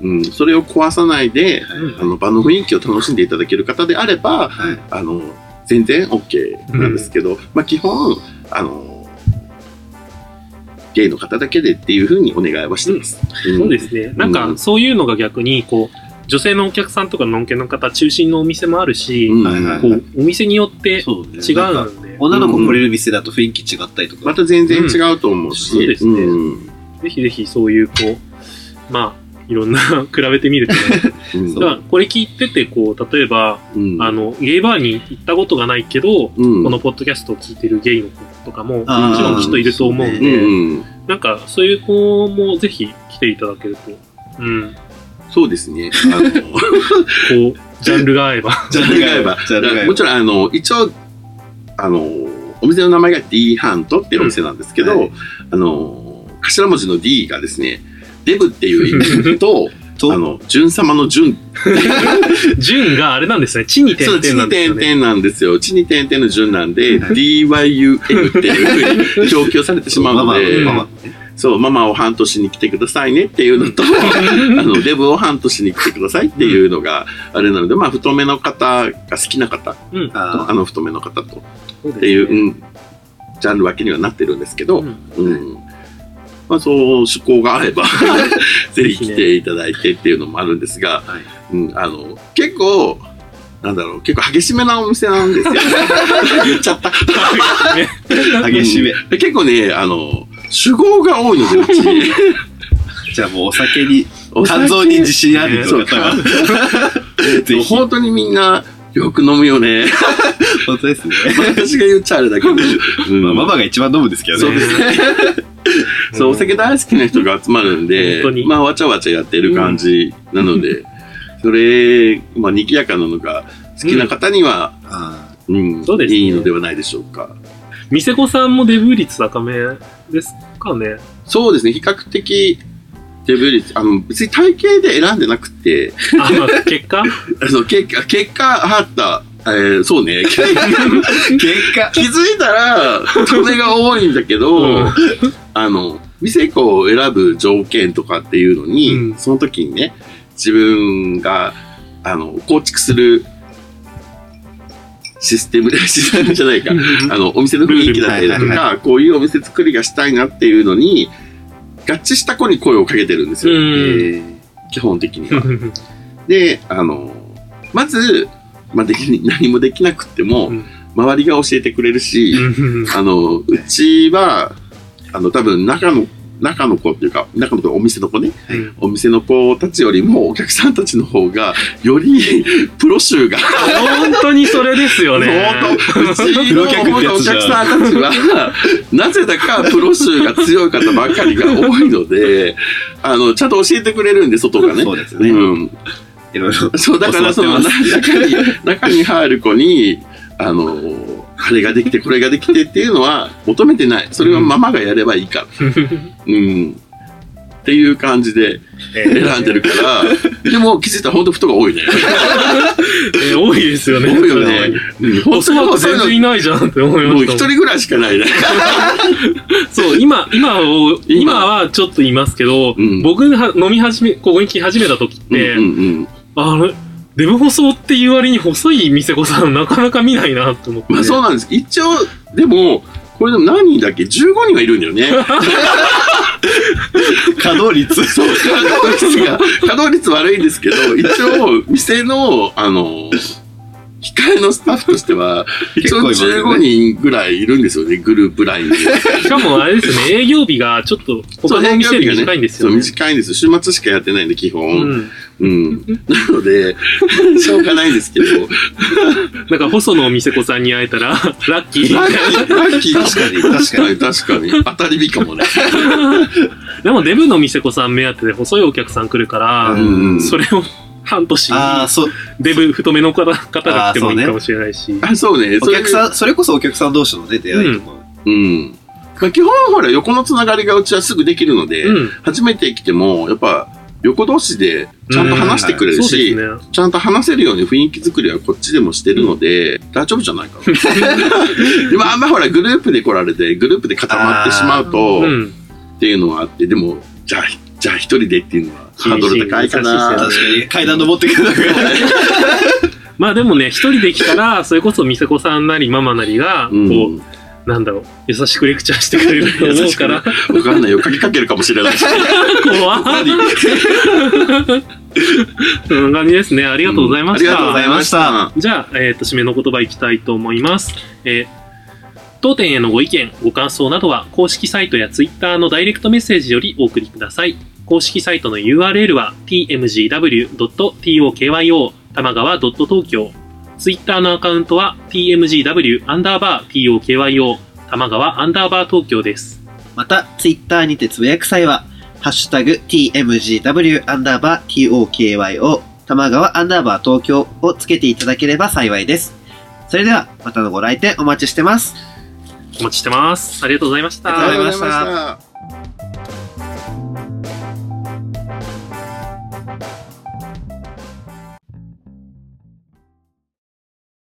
[0.00, 2.00] うん、それを壊さないで、うん。
[2.00, 4.78] あの、場の雰囲気を楽しんでいただける方であれば、はい。
[4.90, 5.20] あの、
[5.66, 8.16] 全然 OK なんですけど、まあ基本、
[8.50, 9.06] あの、
[10.94, 13.20] ゲイの方だけでっていうふうにお願いはしてます。
[13.22, 13.58] ん。
[13.58, 14.12] そうですね。
[14.16, 14.58] なんか、うん。
[14.58, 19.44] そういうのが逆に、こう、女性のお客さんとかのんけの方中心のお店もあるし、うん。
[19.44, 24.22] はいはいこう、お店によって違うんで、女の子来れる店だと雰囲気違ったりとか。
[24.24, 25.78] また全然違うと思うし、うん。
[25.78, 26.12] そうですね。
[26.22, 26.70] うん。
[27.02, 27.94] ぜひぜひそういう、こ
[28.90, 30.80] う、まあ、いろんな比べてみるとね、
[31.34, 31.54] うん。
[31.54, 34.02] だからこれ聞いてて、こう、例えば、うん。
[34.02, 36.64] あの、ゲイバーに行ったことがないけど、うん。
[36.64, 43.96] このポッドキャストを聞いてるゲイの子とかも、もちろんきっといると思うんうで、んうんなんか、そういう子もぜひ来ていただけると、
[44.40, 44.74] うん、
[45.30, 45.90] そうですね。
[46.12, 48.50] あの こう、ジャンルが合えば。
[48.70, 49.38] ジャンルが合えば。
[49.46, 49.86] ジャンルが合えば。
[49.86, 50.90] もちろん、あの、一応、
[51.76, 52.00] あの、
[52.62, 55.12] お店の名前が D ハントっていうお店なんですけど、うんはい
[55.50, 57.80] あの、頭文字の D がですね、
[58.24, 61.38] デブっていう意味と、 とあの、純様の純。
[62.58, 63.64] 順があれなんですね。
[63.64, 64.80] 地に点々なんですよね。
[64.80, 65.58] 点々なんですよ。
[65.58, 70.66] 地に点々の純なんで、はい DYUM っていうふうに表記をされてしまうので、
[71.36, 80.10] そう、ママを半年に来てくださいねっていうのと、 あの、デブを半年に来てくださいっていうのがあれなので、まあ、太めの方が好きな方うん。
[80.10, 81.42] と、ああの太めの方と
[81.88, 82.62] っていう、ねうん、
[83.40, 85.58] ジャンル分けにはなってるんですけど、うんうん。
[86.48, 87.84] まあ、そう、趣向が合えば、
[88.72, 91.18] ぜひ来ていただいてっていうのもあるんですが、は
[91.52, 92.98] いうん、あの、結構、
[93.62, 95.52] なんだろう、結構激しめなお店なんですよ。
[96.44, 96.90] 言っちゃった。
[97.74, 97.88] ね
[98.50, 98.92] 激しめ。
[99.10, 101.82] で結構ね、あの、酒豪が多いので、うち。
[103.14, 104.06] じゃあもうお酒に、
[104.44, 106.12] 肝臓に自信あるそう方は、
[107.20, 109.86] えっとぜひ本当にみんな、よく飲むよね。
[110.66, 111.14] 本当ですね。
[111.36, 112.54] まあ私が言っちゃあれだけど。
[112.54, 114.44] うんまあ、ママが一番飲むんですけどね。
[114.44, 115.44] そうですね。
[116.12, 120.84] そう、お酒大好きな人が集まるんでまあ、わちゃわちゃやってる感じなので、
[121.42, 123.44] それ、まあ、賑やかなのが
[123.80, 127.28] 好きな方には、あうん、いいのではないでしょうか。
[127.90, 129.54] 店子さんもデブー率高め
[130.10, 130.96] ですかね。
[131.24, 132.58] そうですね、比較的、
[133.26, 137.00] デブ率、あの、別に体型で選んでなくて、あ、まあ、結果？
[137.02, 137.04] あ
[137.52, 144.92] の、結果、結果、あった、えーそうね、結果ー結果、気づいたら、それが多いんだけど、うん。
[145.54, 149.18] あの、店子を選ぶ条件とかっていうのに、うん。
[149.18, 149.94] その時にね、
[150.32, 151.52] 自分が、
[152.02, 153.24] あの、構築する
[155.26, 156.72] システムで、システムじゃないか、
[157.10, 161.08] あの、お店の雰囲気だったりだとか、こういうお店作りがしたいなっていうのに、
[161.88, 163.74] 合致した子に声をかけてるんですよ、うん。
[164.14, 164.22] え
[164.72, 165.42] 基本的には。
[166.28, 167.12] で、あの、
[167.72, 168.28] まず、
[168.72, 170.64] まあ、でき、 何もできなくっても、うん。
[170.94, 172.86] 周りが教えてくれるし、うん。
[172.90, 174.52] あの、うちは、
[175.12, 176.06] あの、多分中の、
[176.40, 182.44] 中の子っていうか、中の子、お店の子ね、うんお店の子たちよりもお客さんたちの方が、より
[182.78, 185.54] プロ集が、本当にそれですよね。
[185.94, 188.52] 本当、うちのお客さんたちは、
[188.92, 192.56] なぜだかプロ集が強い方ばっかりが多いので、
[193.02, 194.82] あの、ちゃんと教えてくれるんで、外がね。
[194.82, 195.30] そうですね。
[195.30, 195.70] うん。
[196.34, 196.76] いろいろ。
[196.76, 197.70] そう、だからその、中
[198.26, 199.98] に、中に入る子に、
[200.38, 201.15] あの、
[201.48, 204.08] あれができて、これができてっていうのは求めてない。
[204.10, 205.46] それはママがやればいいから。
[206.26, 206.76] うん。
[207.62, 208.60] っていう感じで
[208.94, 210.04] 選んでるから、
[210.48, 211.82] でも気づいたら本当太が多いね。
[213.24, 214.08] えー多いですよね。
[214.08, 214.70] 多いよね。
[215.00, 217.32] うん、本当全然いないじゃんって思いました。
[217.32, 218.26] 一人ぐらいしかないね。
[219.72, 226.62] そう、今、今を、今今はちょっといますけど、うん僕が飲み始め、ここに来始めた時って、うんうんうん。
[226.62, 226.72] あれ、
[227.16, 230.92] デブ細っていう割に細い店子さんなかなか見ないなと思って。
[230.92, 231.46] まあそうなんです。
[231.50, 231.92] 一応、
[232.34, 232.84] でも、
[233.18, 235.08] これでも何人だっけ ?15 人はいるんだよね。
[237.40, 237.94] 稼働率。
[238.04, 243.10] そう、稼働率が、稼働率悪いんですけど、一応、店の、あの、
[244.14, 248.76] 控えのスタッフとしては、 結構いますよね15人ぐらいいるんですよね、グループラインで。
[249.22, 252.82] しかもあれですよね、営業日がちょっと他のお店より短いんですよそう、ね。
[252.82, 253.34] 短いんです。
[253.34, 254.62] 週末しかやってないんで、基本。
[254.62, 255.10] うん。
[255.38, 255.70] うん。
[256.08, 256.76] なので、
[257.38, 258.26] しょうがないんですけど、
[259.50, 261.10] なんか細のお店子さんに会えたら、
[261.48, 261.94] ラッキー。
[261.94, 264.64] ラッキー確かに確かに、確かに。
[264.64, 265.44] 当たり日かもね。
[266.82, 270.62] でもデブの店子さん目当てで細いお客さん来るから、うんそれを
[271.06, 272.12] 半年にああ、そう。
[272.40, 274.94] デブ太めの方方が来てもいいかもしれないし。
[275.00, 275.58] あ、そうね。
[275.62, 277.92] お客さん、それこそお客さん同士のね、出会いとか。
[278.26, 278.74] うん。
[279.20, 282.08] まあ、基本ほら、横のつながりがうちはすぐできるので、うん。
[282.22, 283.68] 初めて来ても、やっぱ、
[284.02, 286.42] 横同士でちゃんと話してくれるし、ね。
[286.70, 290.64] ちゃんと話せるように雰囲気作りはこっちでもしてるので、大丈夫じゃないかな。
[291.90, 295.52] でもあんまほら、グループで来られて、グループで固まってしまうと、っうん。
[295.98, 297.42] ていうのはあって、でも、じゃあ、
[297.78, 300.10] じゃあ一人でっていうのはハードル高いかな。
[300.12, 301.56] 優確かに階段登ってくるのが。
[303.18, 311.00] まあでもね、一人で来たら、それこそ店子さんなりママなりが、うんこう、なんだろう、優しくレクチャーしてくれると思うから、わかんないよ。
[311.00, 312.04] 鍵かけるかもしれないし。
[312.64, 313.02] 怖い。
[315.88, 316.66] そんな感じですね。
[316.66, 317.50] ありがとうございました。
[317.50, 318.52] ありがとうございました。
[318.56, 320.94] じゃあ、えっ、と、締めの言葉いきたいと思います。
[321.24, 321.65] えー
[322.46, 327.56] 当店へのご意見、ご感想などは、公式サイトやツイッターのダイレクトメッセージよりお送りください。
[327.86, 330.52] 公式サイトの URL は tmgw.tokyo
[332.14, 333.32] 玉川 .tokyo。
[333.78, 337.58] ツイッターのアカウントは tmgw アンダーバー tokyo
[337.90, 339.60] 玉川アンダーバー東京です。
[339.96, 341.84] また、ツイッターにてつぶやく際は、
[342.20, 349.34] ハッシュタグ tmgw アンダーバー tokyo 玉川アンダーバー東京をつけていただければ幸いです。
[349.88, 352.05] それでは、またのご来店お待ちしてます。
[352.80, 353.64] お待ちしてます。
[353.64, 354.30] ありがとうございました。
[354.30, 355.45] ありがとうございました。